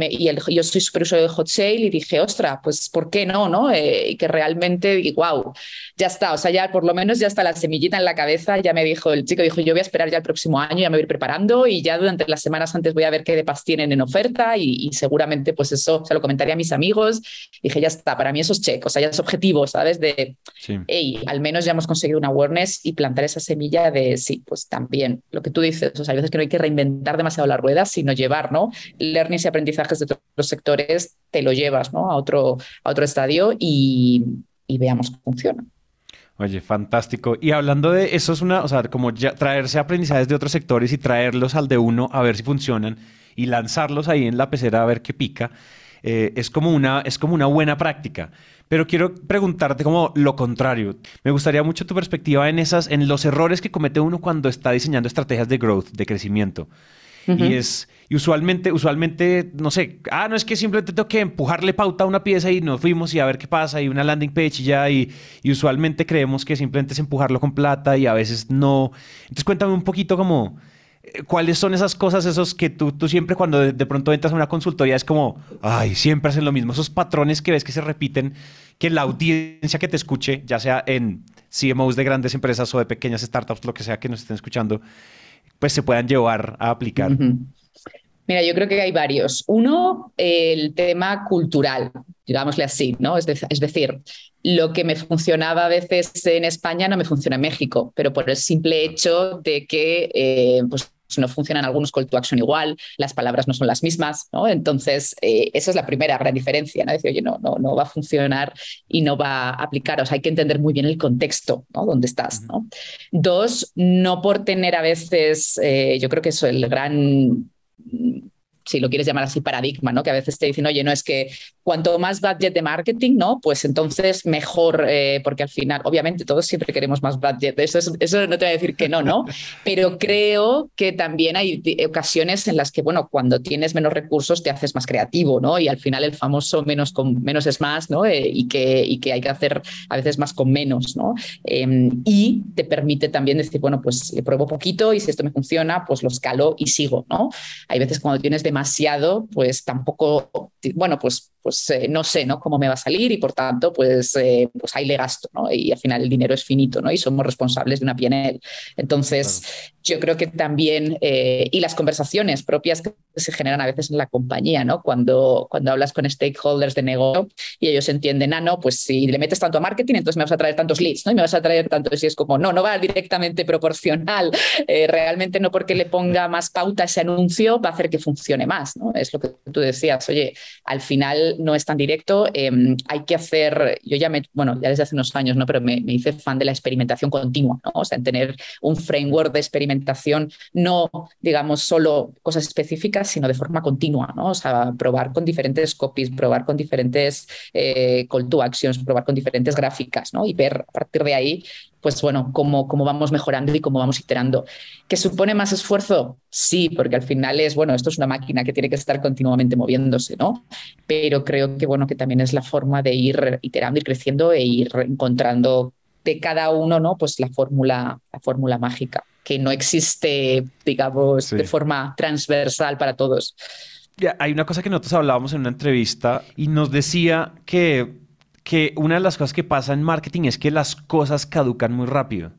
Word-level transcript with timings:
yo 0.49 0.63
soy 0.63 0.81
super 0.81 1.03
usuario 1.03 1.27
de 1.27 1.33
hot 1.33 1.47
sale 1.47 1.75
y 1.75 1.89
dije, 1.89 2.19
ostra, 2.19 2.61
pues 2.63 2.89
¿por 2.89 3.09
qué 3.09 3.25
no? 3.25 3.49
no? 3.49 3.71
Eh, 3.71 4.11
y 4.11 4.17
que 4.17 4.27
realmente, 4.27 5.13
wow, 5.15 5.53
ya 5.97 6.07
está, 6.07 6.33
o 6.33 6.37
sea, 6.37 6.51
ya 6.51 6.71
por 6.71 6.83
lo 6.83 6.93
menos 6.93 7.19
ya 7.19 7.27
está 7.27 7.43
la 7.43 7.53
semillita 7.53 7.97
en 7.97 8.05
la 8.05 8.15
cabeza, 8.15 8.57
ya 8.59 8.73
me 8.73 8.83
dijo 8.83 9.11
el 9.13 9.25
chico, 9.25 9.41
dijo, 9.41 9.61
yo 9.61 9.73
voy 9.73 9.79
a 9.79 9.83
esperar 9.83 10.09
ya 10.09 10.17
el 10.17 10.23
próximo 10.23 10.59
año, 10.59 10.79
ya 10.79 10.89
me 10.89 10.95
voy 10.97 11.01
a 11.01 11.03
ir 11.03 11.07
preparando 11.07 11.67
y 11.67 11.81
ya 11.81 11.97
durante 11.97 12.25
las 12.27 12.41
semanas 12.41 12.75
antes 12.75 12.93
voy 12.93 13.03
a 13.03 13.09
ver 13.09 13.23
qué 13.23 13.35
depas 13.35 13.63
tienen 13.63 13.91
en 13.91 14.01
oferta 14.01 14.28
y, 14.57 14.89
seguramente 14.93 15.53
pues 15.53 15.71
eso 15.71 16.03
se 16.05 16.13
lo 16.13 16.21
comentaría 16.21 16.53
a 16.53 16.57
mis 16.57 16.71
amigos. 16.71 17.21
Dije, 17.61 17.81
ya 17.81 17.87
está, 17.87 18.17
para 18.17 18.31
mí 18.31 18.39
eso 18.39 18.53
es 18.53 18.61
check, 18.61 18.85
o 18.85 18.89
sea, 18.89 19.01
ya 19.01 19.09
es 19.09 19.19
objetivo, 19.19 19.67
¿sabes? 19.67 19.99
De, 19.99 20.35
hey, 20.87 21.19
al 21.25 21.41
menos 21.41 21.65
ya 21.65 21.71
hemos 21.71 21.87
conseguido 21.87 22.19
una 22.19 22.29
awareness 22.29 22.85
y 22.85 22.93
plantar 22.93 23.25
esa 23.25 23.39
semilla 23.39 23.91
de, 23.91 24.17
sí, 24.17 24.43
pues 24.45 24.67
también, 24.67 25.23
lo 25.31 25.41
que 25.41 25.49
tú 25.49 25.61
dices, 25.61 25.91
o 25.99 26.03
sea, 26.03 26.13
hay 26.13 26.17
veces 26.17 26.31
que 26.31 26.37
no 26.37 26.41
hay 26.41 26.49
que 26.49 26.57
reinventar 26.57 27.17
demasiado 27.17 27.47
la 27.47 27.57
rueda, 27.57 27.85
sino 27.85 28.13
llevar, 28.13 28.51
¿no? 28.51 28.71
Learnings 28.97 29.45
y 29.45 29.47
aprendizajes 29.47 29.99
de 29.99 30.05
otros 30.05 30.47
sectores, 30.47 31.15
te 31.31 31.41
lo 31.41 31.51
llevas, 31.53 31.93
¿no? 31.93 32.11
A 32.11 32.15
otro, 32.15 32.57
a 32.83 32.89
otro 32.89 33.05
estadio 33.05 33.53
y, 33.57 34.23
y 34.67 34.77
veamos 34.77 35.09
cómo 35.11 35.21
funciona. 35.23 35.63
Oye, 36.39 36.61
fantástico. 36.61 37.35
Y 37.41 37.51
hablando 37.51 37.91
de 37.91 38.15
eso 38.15 38.31
es 38.31 38.41
una, 38.41 38.63
o 38.63 38.67
sea, 38.69 38.83
como 38.83 39.11
ya 39.11 39.35
traerse 39.35 39.77
aprendizajes 39.77 40.29
de 40.29 40.35
otros 40.35 40.53
sectores 40.53 40.93
y 40.93 40.97
traerlos 40.97 41.53
al 41.53 41.67
de 41.67 41.77
uno 41.77 42.09
a 42.13 42.21
ver 42.21 42.37
si 42.37 42.43
funcionan 42.43 42.97
y 43.39 43.45
lanzarlos 43.45 44.09
ahí 44.09 44.27
en 44.27 44.37
la 44.37 44.49
pecera 44.49 44.83
a 44.83 44.85
ver 44.85 45.01
qué 45.01 45.13
pica, 45.13 45.51
eh, 46.03 46.33
es, 46.35 46.49
como 46.49 46.73
una, 46.75 46.99
es 47.05 47.17
como 47.17 47.33
una 47.33 47.45
buena 47.45 47.77
práctica. 47.77 48.31
Pero 48.67 48.85
quiero 48.85 49.15
preguntarte 49.15 49.85
como 49.85 50.11
lo 50.15 50.35
contrario. 50.35 50.97
Me 51.23 51.31
gustaría 51.31 51.63
mucho 51.63 51.85
tu 51.85 51.95
perspectiva 51.95 52.49
en, 52.49 52.59
esas, 52.59 52.89
en 52.89 53.07
los 53.07 53.23
errores 53.23 53.61
que 53.61 53.71
comete 53.71 54.01
uno 54.01 54.19
cuando 54.19 54.49
está 54.49 54.71
diseñando 54.71 55.07
estrategias 55.07 55.47
de 55.47 55.57
growth, 55.57 55.91
de 55.93 56.05
crecimiento. 56.05 56.67
Y 57.27 57.53
es, 57.53 57.87
y 58.09 58.15
usualmente, 58.15 58.71
usualmente, 58.71 59.51
no 59.53 59.69
sé, 59.69 59.99
ah, 60.09 60.27
no 60.27 60.35
es 60.35 60.43
que 60.43 60.55
simplemente 60.55 60.93
tengo 60.93 61.07
que 61.07 61.19
empujarle 61.19 61.75
pauta 61.75 62.03
a 62.03 62.07
una 62.07 62.23
pieza 62.23 62.49
y 62.49 62.59
nos 62.59 62.81
fuimos 62.81 63.13
y 63.13 63.19
a 63.19 63.25
ver 63.27 63.37
qué 63.37 63.47
pasa 63.47 63.83
y 63.83 63.87
una 63.87 64.03
landing 64.03 64.31
page 64.31 64.63
y 64.63 64.63
ya, 64.63 64.89
y, 64.89 65.11
y 65.43 65.51
usualmente 65.51 66.07
creemos 66.07 66.43
que 66.43 66.55
simplemente 66.55 66.93
es 66.93 66.99
empujarlo 66.99 67.39
con 67.39 67.53
plata 67.53 67.97
y 67.97 68.07
a 68.07 68.13
veces 68.13 68.49
no. 68.49 68.91
Entonces 69.23 69.43
cuéntame 69.43 69.73
un 69.73 69.83
poquito 69.83 70.17
como 70.17 70.57
¿Cuáles 71.27 71.57
son 71.57 71.73
esas 71.73 71.95
cosas, 71.95 72.25
esos 72.25 72.53
que 72.53 72.69
tú, 72.69 72.91
tú 72.91 73.07
siempre 73.07 73.35
cuando 73.35 73.59
de, 73.59 73.85
pronto 73.85 74.11
entras 74.11 74.33
a 74.33 74.35
una 74.35 74.47
consultoría 74.47 74.95
es 74.95 75.05
como, 75.05 75.41
ay, 75.61 75.95
siempre 75.95 76.29
hacen 76.29 76.43
lo 76.43 76.51
mismo, 76.51 76.73
esos 76.73 76.89
patrones 76.89 77.41
que 77.41 77.51
ves 77.51 77.63
que 77.63 77.71
se 77.71 77.81
repiten, 77.81 78.33
que 78.77 78.89
la 78.89 79.01
audiencia 79.01 79.79
que 79.79 79.87
te 79.87 79.95
escuche, 79.95 80.43
ya 80.45 80.59
sea 80.59 80.83
en 80.85 81.23
CMOs 81.49 81.95
de 81.95 82.03
grandes 82.03 82.35
empresas 82.35 82.73
o 82.75 82.79
de 82.79 82.85
pequeñas 82.85 83.21
startups, 83.21 83.65
lo 83.65 83.73
que 83.73 83.83
sea 83.83 83.99
que 83.99 84.09
nos 84.09 84.21
estén 84.21 84.35
escuchando, 84.35 84.81
pues 85.57 85.73
se 85.73 85.83
puedan 85.83 86.07
llevar 86.07 86.57
a 86.59 86.69
aplicar? 86.69 87.17
Mira, 88.29 88.43
yo 88.43 88.53
creo 88.53 88.67
que 88.67 88.79
hay 88.79 88.91
varios. 88.91 89.43
Uno, 89.47 90.13
el 90.15 90.75
tema 90.75 91.25
cultural, 91.27 91.91
digámosle 92.27 92.63
así, 92.63 92.95
¿no? 92.99 93.17
Es, 93.17 93.25
es, 93.27 93.59
decir, 93.59 94.01
lo 94.43 94.71
que 94.71 94.83
me 94.83 94.95
funcionaba 94.95 95.65
a 95.65 95.67
veces 95.67 96.23
en 96.27 96.45
España 96.45 96.87
no 96.87 96.95
me 96.95 97.05
funciona 97.05 97.37
en 97.37 97.41
México, 97.41 97.91
pero 97.95 98.13
por 98.13 98.29
el 98.29 98.35
simple 98.35 98.85
hecho 98.85 99.39
de 99.43 99.65
que 99.65 100.11
eh, 100.13 100.61
pues, 100.69 100.91
no 101.17 101.27
funcionan 101.27 101.65
algunos 101.65 101.91
call 101.91 102.05
to 102.05 102.17
action 102.17 102.37
igual, 102.37 102.77
las 102.99 103.15
palabras 103.15 103.47
no 103.47 103.55
son 103.55 103.65
las 103.65 103.81
mismas, 103.81 104.29
¿no? 104.31 104.47
Entonces, 104.47 105.15
eh, 105.21 105.49
esa 105.55 105.71
es 105.71 105.75
la 105.75 105.87
primera 105.87 106.15
gran 106.19 106.35
diferencia, 106.35 106.85
¿no? 106.85 106.91
Decir, 106.91 107.09
oye, 107.09 107.23
no, 107.23 107.39
no, 107.41 107.55
no 107.55 107.75
va 107.75 107.81
a 107.81 107.87
funcionar 107.87 108.53
y 108.87 109.01
no 109.01 109.17
va 109.17 109.49
a 109.49 109.63
aplicar. 109.63 109.99
O 110.01 110.05
sea, 110.05 110.13
hay 110.17 110.21
que 110.21 110.29
entender 110.29 110.59
muy 110.59 110.73
bien 110.73 110.85
el 110.85 110.99
contexto, 110.99 111.65
¿no? 111.73 111.87
Donde 111.87 112.05
estás, 112.05 112.43
¿no? 112.43 112.67
Dos, 113.11 113.71
no 113.73 114.21
por 114.21 114.45
tener 114.45 114.75
a 114.75 114.83
veces, 114.83 115.59
eh, 115.63 115.97
yo 115.99 116.09
creo 116.09 116.21
que 116.21 116.29
eso 116.29 116.45
es 116.45 116.53
el 116.53 116.69
gran 116.69 117.49
si 118.65 118.79
lo 118.79 118.89
quieres 118.89 119.07
llamar 119.07 119.23
así, 119.23 119.41
paradigma, 119.41 119.91
¿no? 119.91 120.03
Que 120.03 120.11
a 120.11 120.13
veces 120.13 120.37
te 120.37 120.45
dicen, 120.45 120.65
oye, 120.65 120.83
no 120.83 120.91
es 120.91 121.03
que 121.03 121.31
cuanto 121.69 121.99
más 121.99 122.21
budget 122.21 122.53
de 122.53 122.61
marketing, 122.61 123.17
¿no? 123.17 123.39
Pues 123.41 123.63
entonces 123.65 124.25
mejor, 124.25 124.85
eh, 124.87 125.21
porque 125.23 125.43
al 125.43 125.49
final, 125.49 125.81
obviamente, 125.83 126.25
todos 126.25 126.45
siempre 126.45 126.73
queremos 126.73 127.03
más 127.03 127.19
budget. 127.19 127.59
Eso, 127.59 127.79
eso 127.99 128.27
no 128.27 128.37
te 128.37 128.45
voy 128.45 128.49
a 128.49 128.57
decir 128.57 128.75
que 128.75 128.89
no, 128.89 129.01
¿no? 129.01 129.25
Pero 129.63 129.97
creo 129.97 130.69
que 130.75 130.91
también 130.91 131.35
hay 131.35 131.61
ocasiones 131.87 132.47
en 132.47 132.57
las 132.57 132.71
que, 132.71 132.81
bueno, 132.81 133.07
cuando 133.11 133.39
tienes 133.39 133.75
menos 133.75 133.93
recursos 133.93 134.41
te 134.43 134.49
haces 134.49 134.73
más 134.75 134.85
creativo, 134.85 135.39
¿no? 135.39 135.59
Y 135.59 135.67
al 135.67 135.77
final 135.77 136.03
el 136.03 136.13
famoso 136.13 136.63
menos 136.63 136.91
con 136.91 137.21
menos 137.23 137.45
es 137.45 137.61
más, 137.61 137.89
¿no? 137.89 138.05
Eh, 138.05 138.29
y, 138.31 138.47
que, 138.47 138.83
y 138.83 138.99
que 138.99 139.13
hay 139.13 139.21
que 139.21 139.29
hacer 139.29 139.61
a 139.89 139.95
veces 139.95 140.17
más 140.17 140.33
con 140.33 140.51
menos, 140.51 140.95
¿no? 140.95 141.13
Em, 141.43 142.01
y 142.05 142.43
te 142.55 142.63
permite 142.63 143.09
también 143.09 143.37
decir, 143.37 143.61
bueno, 143.61 143.81
pues 143.81 144.11
le 144.13 144.23
pruebo 144.23 144.47
poquito 144.47 144.93
y 144.93 144.99
si 144.99 145.11
esto 145.11 145.23
me 145.23 145.31
funciona, 145.31 145.85
pues 145.85 146.03
lo 146.03 146.09
escalo 146.09 146.55
y 146.57 146.67
sigo, 146.67 147.05
¿no? 147.09 147.29
Hay 147.67 147.79
veces 147.79 147.99
cuando 147.99 148.21
tienes 148.21 148.43
demasiado 148.43 148.59
demasiado, 148.59 149.27
pues 149.31 149.63
tampoco, 149.63 150.51
bueno, 150.75 150.99
pues, 150.99 151.31
pues 151.41 151.58
eh, 151.69 151.87
no 151.89 152.03
sé, 152.03 152.25
¿no? 152.25 152.39
Cómo 152.39 152.57
me 152.57 152.67
va 152.67 152.73
a 152.73 152.77
salir 152.77 153.11
y 153.11 153.17
por 153.17 153.33
tanto, 153.33 153.73
pues, 153.73 154.15
eh, 154.15 154.49
pues 154.57 154.75
ahí 154.75 154.85
le 154.85 154.97
gasto, 154.97 155.29
¿no? 155.33 155.51
Y 155.51 155.71
al 155.71 155.79
final 155.79 156.03
el 156.03 156.09
dinero 156.09 156.33
es 156.33 156.43
finito, 156.43 156.81
¿no? 156.81 156.91
Y 156.91 156.97
somos 156.97 157.25
responsables 157.25 157.79
de 157.79 157.85
una 157.85 157.95
PNL. 157.95 158.39
Entonces, 158.77 159.71
yo 159.83 159.99
creo 159.99 160.17
que 160.17 160.27
también, 160.27 160.97
eh, 161.01 161.47
y 161.51 161.59
las 161.59 161.73
conversaciones 161.73 162.43
propias 162.43 162.81
que 162.81 162.93
se 163.15 163.31
generan 163.31 163.61
a 163.61 163.65
veces 163.65 163.89
en 163.89 163.97
la 163.97 164.07
compañía, 164.07 164.63
¿no? 164.63 164.81
Cuando, 164.83 165.47
cuando 165.49 165.71
hablas 165.71 165.93
con 165.93 166.09
stakeholders 166.09 166.75
de 166.75 166.83
negocio 166.83 167.27
y 167.59 167.69
ellos 167.69 167.89
entienden, 167.89 168.33
ah, 168.33 168.41
no, 168.41 168.59
pues 168.59 168.79
si 168.79 169.07
le 169.07 169.17
metes 169.17 169.39
tanto 169.39 169.57
a 169.57 169.61
marketing, 169.61 169.95
entonces 169.95 170.17
me 170.17 170.23
vas 170.23 170.31
a 170.31 170.37
traer 170.37 170.55
tantos 170.55 170.79
leads, 170.79 171.05
¿no? 171.05 171.11
Y 171.11 171.15
me 171.15 171.21
vas 171.21 171.33
a 171.33 171.41
traer 171.41 171.69
tantos, 171.69 172.03
y 172.03 172.07
es 172.07 172.15
como, 172.15 172.37
no, 172.37 172.53
no 172.53 172.61
va 172.61 172.77
directamente 172.77 173.45
proporcional, 173.45 174.31
realmente 174.67 175.39
no 175.39 175.51
porque 175.51 175.75
le 175.75 175.85
ponga 175.85 176.27
más 176.27 176.49
pauta 176.49 176.83
a 176.83 176.85
ese 176.85 177.01
anuncio 177.01 177.59
va 177.59 177.69
a 177.69 177.73
hacer 177.73 177.89
que 177.89 177.99
funcione 177.99 178.45
más, 178.45 178.75
¿no? 178.77 178.91
Es 178.93 179.13
lo 179.13 179.19
que 179.19 179.29
tú 179.51 179.59
decías, 179.59 180.07
oye, 180.09 180.33
al 180.65 180.81
final 180.81 181.35
no 181.39 181.48
es 181.55 181.65
tan 181.65 181.77
directo, 181.77 182.27
em, 182.33 182.75
hay 182.87 183.03
que 183.05 183.15
hacer, 183.15 183.79
yo 183.83 183.97
ya 183.97 184.09
me, 184.09 184.23
bueno, 184.33 184.59
ya 184.61 184.69
desde 184.69 184.83
hace 184.83 184.95
unos 184.95 185.15
años, 185.15 185.35
¿no? 185.37 185.45
Pero 185.45 185.61
me, 185.61 185.81
me, 185.81 185.93
hice 185.93 186.13
fan 186.13 186.39
de 186.39 186.45
la 186.45 186.51
experimentación 186.51 187.09
continua, 187.11 187.59
¿no? 187.63 187.71
O 187.73 187.85
sea, 187.85 187.97
en 187.97 188.03
tener 188.03 188.35
un 188.61 188.75
framework 188.75 189.33
de 189.33 189.39
experimentación, 189.39 190.31
no, 190.53 190.89
digamos, 191.21 191.61
solo 191.61 192.13
cosas 192.21 192.47
específicas, 192.47 193.09
sino 193.09 193.27
de 193.27 193.33
forma 193.33 193.61
continua, 193.61 194.13
¿no? 194.15 194.27
O 194.27 194.35
sea, 194.35 194.73
probar 194.77 195.13
con 195.13 195.25
diferentes 195.25 195.75
copies, 195.75 196.09
probar 196.11 196.45
con 196.45 196.57
diferentes 196.57 197.27
eh, 197.53 198.07
call 198.09 198.29
to 198.29 198.41
actions, 198.41 198.79
probar 198.79 199.03
con 199.03 199.15
diferentes 199.15 199.55
gráficas, 199.55 200.13
¿no? 200.13 200.25
Y 200.25 200.33
ver 200.33 200.65
a 200.67 200.71
partir 200.71 201.03
de 201.03 201.13
ahí 201.13 201.43
pues 201.81 202.01
bueno, 202.01 202.31
cómo, 202.33 202.67
cómo 202.67 202.83
vamos 202.83 203.11
mejorando 203.11 203.55
y 203.55 203.61
cómo 203.61 203.79
vamos 203.79 203.99
iterando. 203.99 204.45
¿Que 204.87 204.97
supone 204.97 205.33
más 205.33 205.53
esfuerzo? 205.53 206.17
Sí, 206.29 206.69
porque 206.69 206.95
al 206.95 207.03
final 207.03 207.39
es, 207.39 207.55
bueno, 207.55 207.73
esto 207.73 207.89
es 207.89 207.97
una 207.97 208.07
máquina 208.07 208.43
que 208.43 208.53
tiene 208.53 208.69
que 208.69 208.75
estar 208.75 209.01
continuamente 209.01 209.55
moviéndose, 209.55 210.17
¿no? 210.17 210.45
Pero 210.87 211.23
creo 211.23 211.57
que, 211.57 211.65
bueno, 211.65 211.87
que 211.87 211.95
también 211.95 212.21
es 212.21 212.33
la 212.33 212.41
forma 212.41 212.81
de 212.81 212.93
ir 212.93 213.39
iterando, 213.41 213.77
ir 213.77 213.83
creciendo 213.83 214.31
e 214.31 214.41
ir 214.41 214.69
encontrando 214.75 215.73
de 216.03 216.19
cada 216.19 216.49
uno, 216.49 216.79
¿no? 216.79 216.97
Pues 216.97 217.19
la 217.19 217.29
fórmula, 217.29 217.99
la 218.11 218.19
fórmula 218.19 218.57
mágica, 218.57 219.03
que 219.23 219.39
no 219.39 219.51
existe, 219.51 220.45
digamos, 220.65 221.29
de 221.29 221.43
forma 221.45 221.93
transversal 221.95 222.77
para 222.77 222.95
todos. 222.95 223.35
hay 224.17 224.31
una 224.31 224.45
cosa 224.45 224.61
que 224.63 224.69
nosotros 224.69 224.93
hablábamos 224.93 225.33
en 225.33 225.41
una 225.41 225.49
entrevista 225.49 226.23
y 226.35 226.47
nos 226.47 226.71
decía 226.71 227.33
que 227.45 228.08
que 228.43 228.73
una 228.75 228.95
de 228.95 229.01
las 229.01 229.17
cosas 229.17 229.33
que 229.33 229.43
pasa 229.43 229.73
en 229.73 229.83
marketing 229.83 230.23
es 230.23 230.37
que 230.37 230.51
las 230.51 230.75
cosas 230.75 231.25
caducan 231.25 231.73
muy 231.73 231.87
rápido. 231.87 232.31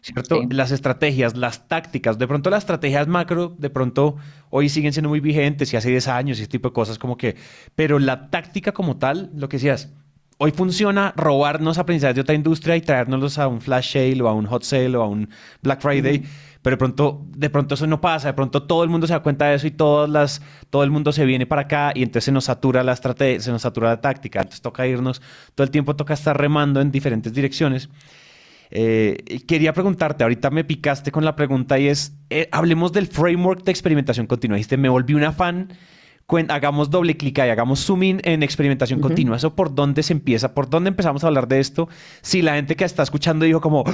¿Cierto? 0.00 0.42
Las 0.48 0.70
estrategias, 0.70 1.36
las 1.36 1.68
tácticas, 1.68 2.18
de 2.18 2.26
pronto 2.26 2.48
las 2.48 2.62
estrategias 2.62 3.06
macro, 3.08 3.54
de 3.58 3.68
pronto 3.68 4.16
hoy 4.48 4.70
siguen 4.70 4.94
siendo 4.94 5.10
muy 5.10 5.20
vigentes 5.20 5.72
y 5.72 5.76
hace 5.76 5.90
10 5.90 6.08
años 6.08 6.38
y 6.38 6.42
este 6.42 6.52
tipo 6.52 6.68
de 6.68 6.72
cosas 6.72 6.98
como 6.98 7.18
que, 7.18 7.36
pero 7.74 7.98
la 7.98 8.30
táctica 8.30 8.72
como 8.72 8.96
tal, 8.96 9.30
lo 9.34 9.50
que 9.50 9.58
decías, 9.58 9.90
hoy 10.38 10.52
funciona 10.52 11.12
robarnos 11.14 11.76
aprendizajes 11.76 12.14
de 12.14 12.22
otra 12.22 12.34
industria 12.34 12.74
y 12.74 12.80
traérnoslos 12.80 13.36
a 13.38 13.48
un 13.48 13.60
flash 13.60 13.92
sale 13.92 14.22
o 14.22 14.28
a 14.28 14.32
un 14.32 14.46
hot 14.46 14.62
sale 14.62 14.96
o 14.96 15.02
a 15.02 15.08
un 15.08 15.28
Black 15.62 15.82
Friday. 15.82 16.22
Pero 16.62 16.74
de 16.74 16.78
pronto, 16.78 17.26
de 17.36 17.48
pronto 17.48 17.74
eso 17.74 17.86
no 17.86 18.00
pasa, 18.00 18.28
de 18.28 18.34
pronto 18.34 18.64
todo 18.64 18.84
el 18.84 18.90
mundo 18.90 19.06
se 19.06 19.14
da 19.14 19.20
cuenta 19.20 19.46
de 19.46 19.54
eso 19.54 19.66
y 19.66 19.70
todas 19.70 20.10
las, 20.10 20.42
todo 20.68 20.84
el 20.84 20.90
mundo 20.90 21.10
se 21.10 21.24
viene 21.24 21.46
para 21.46 21.62
acá 21.62 21.92
y 21.94 22.02
entonces 22.02 22.24
se 22.24 22.32
nos 22.32 22.44
satura 22.44 22.84
la 22.84 22.92
estrategia, 22.92 23.40
se 23.40 23.50
nos 23.50 23.62
satura 23.62 23.88
la 23.88 24.00
táctica, 24.00 24.40
entonces 24.40 24.60
toca 24.60 24.86
irnos, 24.86 25.22
todo 25.54 25.64
el 25.64 25.70
tiempo 25.70 25.96
toca 25.96 26.12
estar 26.12 26.38
remando 26.38 26.80
en 26.80 26.90
diferentes 26.90 27.32
direcciones. 27.32 27.88
Eh, 28.70 29.42
quería 29.48 29.72
preguntarte, 29.72 30.22
ahorita 30.22 30.50
me 30.50 30.62
picaste 30.62 31.10
con 31.10 31.24
la 31.24 31.34
pregunta 31.34 31.78
y 31.78 31.88
es, 31.88 32.14
eh, 32.28 32.48
hablemos 32.52 32.92
del 32.92 33.06
framework 33.06 33.64
de 33.64 33.70
experimentación 33.72 34.26
continua. 34.26 34.56
Dijiste, 34.56 34.76
me 34.76 34.88
volví 34.88 35.14
una 35.14 35.32
fan, 35.32 35.72
hagamos 36.48 36.90
doble 36.90 37.16
clic 37.16 37.38
y 37.38 37.40
hagamos 37.40 37.84
zoom 37.84 38.02
in 38.02 38.20
en 38.24 38.42
experimentación 38.42 39.00
continua. 39.00 39.36
¿Eso 39.36 39.54
por 39.56 39.74
dónde 39.74 40.02
se 40.02 40.12
empieza? 40.12 40.54
¿Por 40.54 40.70
dónde 40.70 40.88
empezamos 40.88 41.24
a 41.24 41.26
hablar 41.26 41.48
de 41.48 41.58
esto? 41.58 41.88
Si 42.22 42.42
la 42.42 42.54
gente 42.54 42.76
que 42.76 42.84
está 42.84 43.02
escuchando 43.02 43.44
dijo 43.44 43.60
como, 43.60 43.84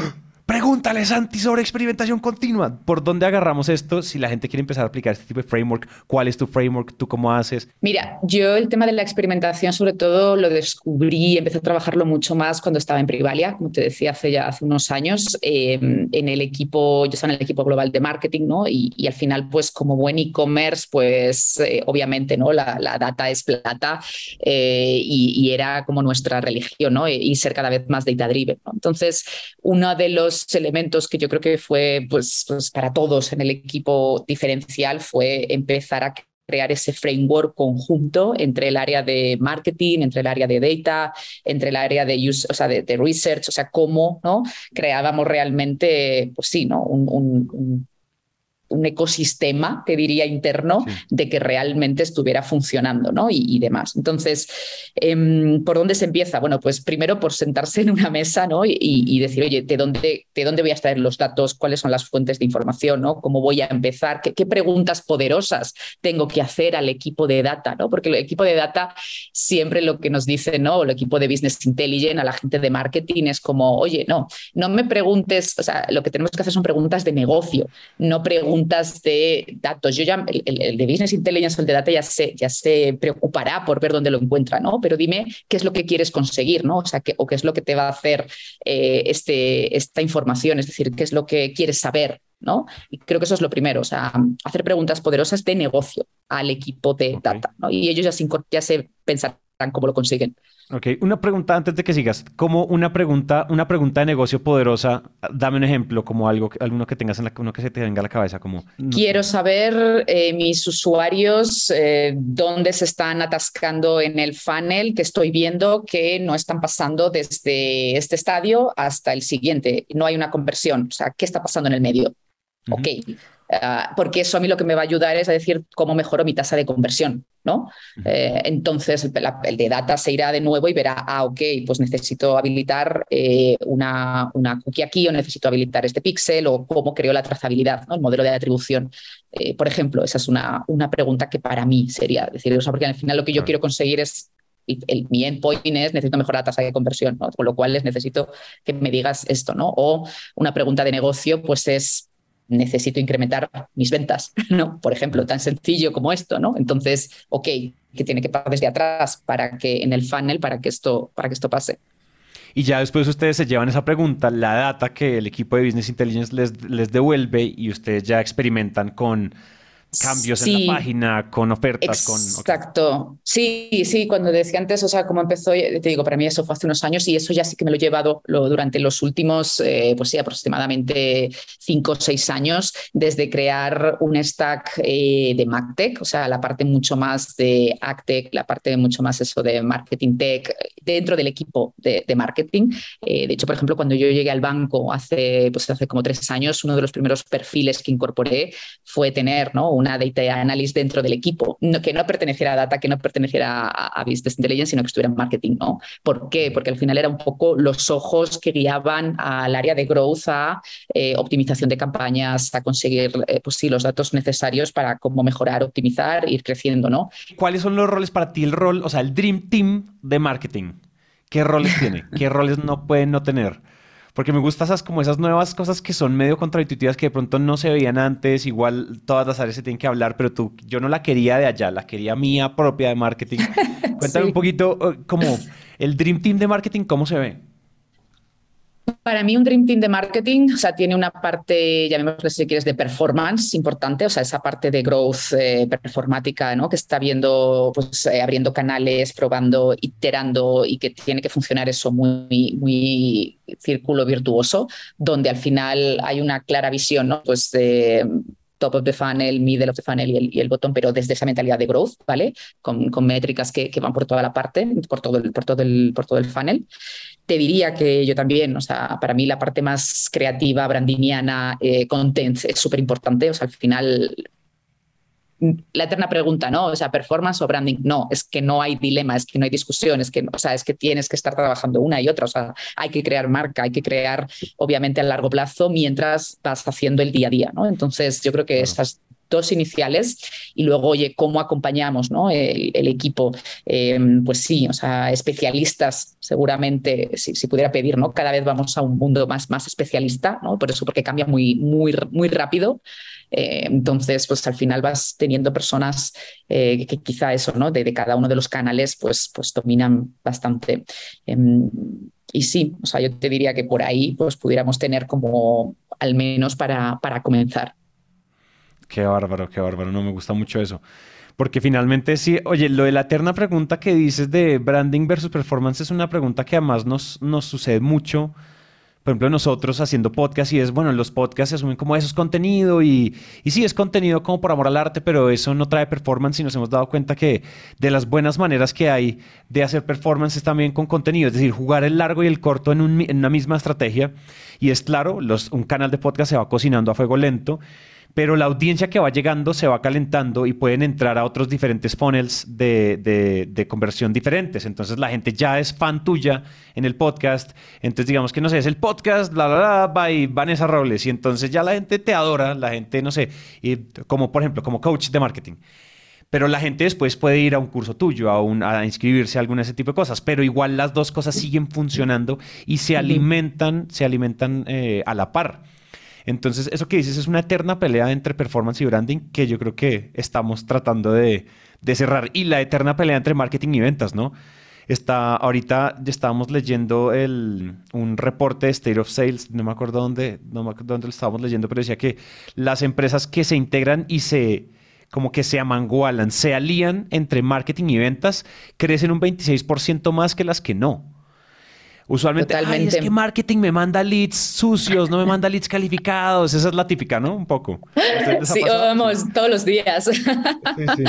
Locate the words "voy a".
60.63-60.75, 63.41-63.67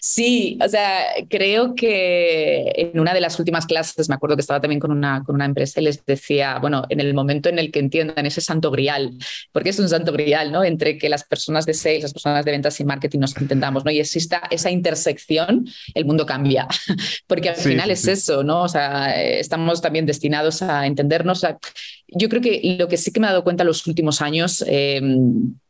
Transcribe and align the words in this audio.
sí, 0.00 0.58
o 0.64 0.68
sea, 0.68 1.06
creo 1.28 1.74
que 1.74 2.72
en 2.76 3.00
una 3.00 3.12
de 3.14 3.20
las 3.20 3.38
últimas 3.40 3.66
clases, 3.66 4.08
me 4.08 4.14
acuerdo 4.14 4.36
que 4.36 4.42
estaba 4.42 4.60
también 4.60 4.78
con 4.78 4.92
una, 4.92 5.24
con 5.24 5.34
una 5.34 5.44
empresa 5.44 5.80
y 5.80 5.84
les 5.84 6.04
decía, 6.06 6.58
bueno, 6.60 6.84
en 6.88 7.00
el 7.00 7.12
momento 7.12 7.48
en 7.48 7.58
el 7.58 7.72
que 7.72 7.80
entiendan 7.80 8.26
ese 8.26 8.40
santo 8.40 8.70
grial, 8.70 9.16
porque 9.50 9.70
es 9.70 9.78
un 9.80 9.88
santo 9.88 10.12
grial, 10.12 10.52
¿no? 10.52 10.62
Entre 10.62 10.98
que 10.98 11.08
las 11.08 11.24
personas 11.24 11.66
de 11.66 11.74
sales, 11.74 12.02
las 12.02 12.12
personas 12.12 12.44
de 12.44 12.52
ventas 12.52 12.78
y 12.78 12.84
marketing 12.84 13.18
nos 13.18 13.36
entendamos, 13.36 13.84
¿no? 13.84 13.90
Y 13.90 13.98
exista 13.98 14.42
esa 14.50 14.70
intersección, 14.70 15.66
el 15.94 16.04
mundo 16.04 16.26
cambia, 16.26 16.68
porque 17.26 17.50
al 17.50 17.56
final 17.56 17.90
es 17.90 18.06
eso, 18.06 18.44
¿no? 18.44 18.62
O 18.62 18.68
sea, 18.68 19.20
estamos 19.20 19.79
también 19.80 20.06
destinados 20.06 20.62
a 20.62 20.86
entendernos. 20.86 21.44
Yo 22.12 22.28
creo 22.28 22.42
que 22.42 22.76
lo 22.78 22.88
que 22.88 22.96
sí 22.96 23.12
que 23.12 23.20
me 23.20 23.26
he 23.26 23.30
dado 23.30 23.44
cuenta 23.44 23.62
en 23.62 23.68
los 23.68 23.86
últimos 23.86 24.20
años, 24.20 24.64
eh, 24.66 25.00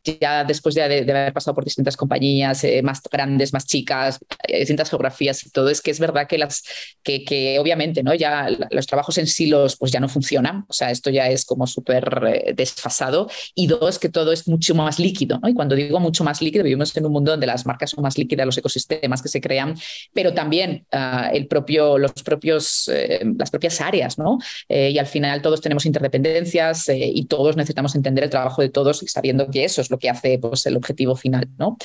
ya 0.03 0.43
después 0.43 0.73
de, 0.73 1.05
de, 1.05 1.11
haber 1.11 1.33
pasado 1.33 1.53
por 1.53 1.63
distintas 1.63 1.95
compañías 1.95 2.63
eh, 2.63 2.81
más 2.81 3.01
grandes, 3.11 3.53
más 3.53 3.65
chicas, 3.65 4.19
eh, 4.47 4.59
distintas 4.59 4.89
geografías 4.89 5.45
y 5.45 5.51
todo, 5.51 5.69
es 5.69 5.81
que 5.81 5.91
es 5.91 5.99
verdad 5.99 6.27
que, 6.27 6.37
las, 6.37 6.63
que, 7.03 7.23
que 7.23 7.59
obviamente 7.59 8.01
¿no? 8.01 8.13
ya 8.15 8.47
los 8.71 8.87
trabajos 8.87 9.17
en 9.19 9.27
silos 9.27 9.75
pues 9.77 9.91
ya 9.91 9.99
no 9.99 10.09
funcionan, 10.09 10.65
o 10.67 10.73
sea, 10.73 10.89
esto 10.89 11.09
ya 11.11 11.27
es 11.29 11.45
como 11.45 11.67
súper 11.67 12.55
desfasado. 12.55 13.29
Y 13.53 13.67
dos, 13.67 13.99
que 13.99 14.09
todo 14.09 14.31
es 14.31 14.47
mucho 14.47 14.73
más 14.73 14.99
líquido. 14.99 15.39
¿no? 15.41 15.49
Y 15.49 15.53
cuando 15.53 15.75
digo 15.75 15.99
mucho 15.99 16.23
más 16.23 16.41
líquido, 16.41 16.63
vivimos 16.63 16.95
en 16.97 17.05
un 17.05 17.11
mundo 17.11 17.31
donde 17.31 17.47
las 17.47 17.65
marcas 17.65 17.91
son 17.91 18.03
más 18.03 18.17
líquidas, 18.17 18.45
los 18.45 18.57
ecosistemas 18.57 19.21
que 19.21 19.29
se 19.29 19.41
crean, 19.41 19.75
pero 20.13 20.33
también 20.33 20.85
uh, 20.91 21.33
el 21.33 21.47
propio, 21.47 21.97
los 21.97 22.13
propios, 22.13 22.89
las 23.37 23.51
propias 23.51 23.81
áreas. 23.81 24.17
¿no? 24.17 24.39
y 24.67 24.97
al 24.97 25.07
final 25.07 25.41
todos 25.41 25.61
tenemos 25.61 25.85
interdependencias 26.31 26.89
y 26.89 27.25
todos 27.25 27.55
necesitamos 27.55 27.95
entender 27.95 28.23
el 28.23 28.29
trabajo 28.29 28.61
de 28.61 28.69
todos 28.69 29.03
y 29.03 29.07
sabiendo 29.07 29.49
que 29.49 29.63
eso 29.63 29.81
es 29.81 29.89
lo 29.89 29.99
que 29.99 30.09
hace 30.09 30.39
pues, 30.39 30.65
el 30.65 30.77
objetivo 30.77 31.15
final, 31.15 31.47
¿no? 31.57 31.77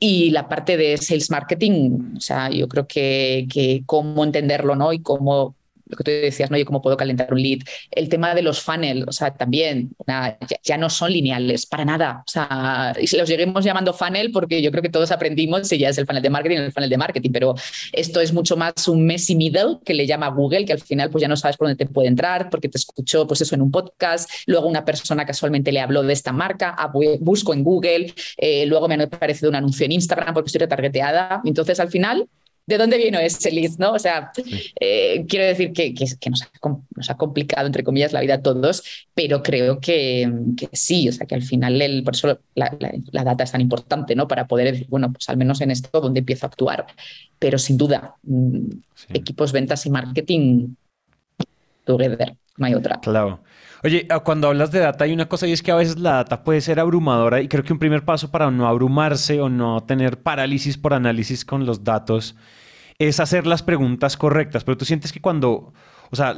Y 0.00 0.30
la 0.30 0.48
parte 0.48 0.76
de 0.76 0.96
sales 0.96 1.30
marketing, 1.30 2.16
o 2.16 2.20
sea, 2.20 2.50
yo 2.50 2.68
creo 2.68 2.86
que, 2.86 3.46
que 3.52 3.82
cómo 3.86 4.24
entenderlo, 4.24 4.74
¿no? 4.74 4.92
Y 4.92 5.00
cómo 5.00 5.54
lo 5.86 5.96
que 5.96 6.04
tú 6.04 6.10
decías, 6.10 6.50
¿no? 6.50 6.58
Yo 6.58 6.64
cómo 6.64 6.82
puedo 6.82 6.96
calentar 6.96 7.32
un 7.32 7.40
lead. 7.40 7.60
El 7.90 8.08
tema 8.08 8.34
de 8.34 8.42
los 8.42 8.60
funnels, 8.60 9.04
o 9.08 9.12
sea, 9.12 9.34
también 9.34 9.90
ya, 10.06 10.38
ya, 10.62 10.76
no 10.76 10.90
son 10.90 11.12
lineales, 11.12 11.66
para 11.66 11.84
nada. 11.84 12.24
O 12.26 12.30
sea, 12.30 12.94
y 13.00 13.16
los 13.16 13.28
lleguemos 13.28 13.64
llamando 13.64 13.92
funnel 13.92 14.30
porque 14.32 14.62
yo 14.62 14.70
creo 14.70 14.82
que 14.82 14.88
todos 14.88 15.10
aprendimos 15.12 15.68
si 15.68 15.78
ya 15.78 15.88
es 15.88 15.98
el 15.98 16.06
funnel 16.06 16.22
de 16.22 16.30
marketing, 16.30 16.56
el 16.56 16.72
funnel 16.72 16.90
de 16.90 16.98
marketing, 16.98 17.30
pero 17.32 17.54
esto 17.92 18.20
es 18.20 18.32
mucho 18.32 18.56
más 18.56 18.88
un 18.88 19.06
messy 19.06 19.34
middle 19.34 19.78
que 19.84 19.94
le 19.94 20.06
llama 20.06 20.28
Google, 20.28 20.64
que 20.64 20.72
al 20.72 20.80
final 20.80 21.10
pues 21.10 21.22
ya 21.22 21.28
no 21.28 21.36
sabes 21.36 21.56
por 21.56 21.68
dónde 21.68 21.84
te 21.84 21.90
puede 21.90 22.08
entrar 22.08 22.50
porque 22.50 22.68
te 22.68 22.78
escuchó 22.78 23.26
pues 23.26 23.40
eso 23.40 23.54
en 23.54 23.62
un 23.62 23.70
podcast, 23.70 24.28
luego 24.46 24.66
una 24.66 24.84
persona 24.84 25.24
casualmente 25.24 25.72
le 25.72 25.80
habló 25.80 26.02
de 26.02 26.12
esta 26.12 26.32
marca, 26.32 26.74
ah, 26.76 26.92
busco 27.20 27.54
en 27.54 27.62
Google, 27.62 28.12
eh, 28.36 28.66
luego 28.66 28.88
me 28.88 28.94
ha 28.94 29.02
aparecido 29.04 29.50
un 29.50 29.56
anuncio 29.56 29.86
en 29.86 29.92
Instagram 29.92 30.34
porque 30.34 30.48
estoy 30.48 30.60
retargeteada. 30.60 31.40
Entonces 31.44 31.80
al 31.80 31.88
final 31.88 32.28
¿de 32.66 32.78
dónde 32.78 32.98
vino 32.98 33.18
ese 33.18 33.50
lead? 33.50 33.72
¿no? 33.78 33.92
O 33.92 33.98
sea, 33.98 34.32
eh, 34.80 35.24
quiero 35.28 35.46
decir 35.46 35.72
que, 35.72 35.94
que, 35.94 36.30
nos, 36.30 36.42
ha, 36.42 36.50
nos, 36.94 37.10
ha, 37.10 37.16
complicado, 37.16 37.66
entre 37.66 37.84
comillas, 37.84 38.12
la 38.12 38.20
vida 38.20 38.34
a 38.34 38.42
todos, 38.42 38.82
pero 39.14 39.42
creo 39.42 39.80
que, 39.80 40.30
que 40.56 40.68
sí, 40.72 41.08
o 41.08 41.12
sea, 41.12 41.26
que 41.26 41.34
al 41.34 41.42
final, 41.42 41.80
el, 41.80 42.02
por 42.02 42.14
eso 42.14 42.38
la, 42.54 42.76
la, 42.78 43.24
data 43.24 43.44
es 43.44 43.52
tan 43.52 43.60
importante, 43.60 44.14
¿no? 44.14 44.28
Para 44.28 44.46
poder 44.46 44.72
decir, 44.72 44.86
bueno, 44.88 45.12
pues 45.12 45.28
al 45.28 45.36
menos 45.36 45.60
en 45.60 45.70
esto, 45.70 46.00
¿dónde 46.00 46.20
empiezo 46.20 46.46
a 46.46 46.48
actuar? 46.48 46.86
Pero 47.38 47.58
sin 47.58 47.76
duda, 47.76 48.16
mm, 48.22 48.68
equipos, 49.14 49.52
ventas 49.52 49.86
y 49.86 49.90
marketing, 49.90 50.74
together, 51.84 52.36
no 52.56 52.66
hay 52.66 52.74
otra. 52.74 53.00
Claro. 53.00 53.40
Oye, 53.84 54.06
ah, 54.10 54.20
cuando 54.20 54.48
hablas 54.48 54.70
de 54.70 54.80
data 54.80 55.04
hay 55.04 55.12
una 55.12 55.28
cosa 55.28 55.46
y 55.46 55.52
es 55.52 55.62
que 55.62 55.70
a 55.70 55.76
veces 55.76 55.98
la 55.98 56.14
data 56.14 56.42
puede 56.42 56.60
ser 56.60 56.80
abrumadora 56.80 57.40
y 57.40 57.48
creo 57.48 57.62
que 57.62 57.72
un 57.72 57.78
primer 57.78 58.04
paso 58.04 58.30
para 58.30 58.50
no 58.50 58.66
abrumarse 58.66 59.40
o 59.40 59.48
no 59.48 59.82
tener 59.84 60.22
parálisis 60.22 60.76
por 60.78 60.94
análisis 60.94 61.44
con 61.44 61.66
los 61.66 61.84
datos 61.84 62.36
es 62.98 63.20
hacer 63.20 63.46
las 63.46 63.62
preguntas 63.62 64.16
correctas. 64.16 64.64
Pero 64.64 64.76
tú 64.76 64.84
sientes 64.84 65.12
que 65.12 65.20
cuando, 65.20 65.72
o 66.10 66.16
sea, 66.16 66.34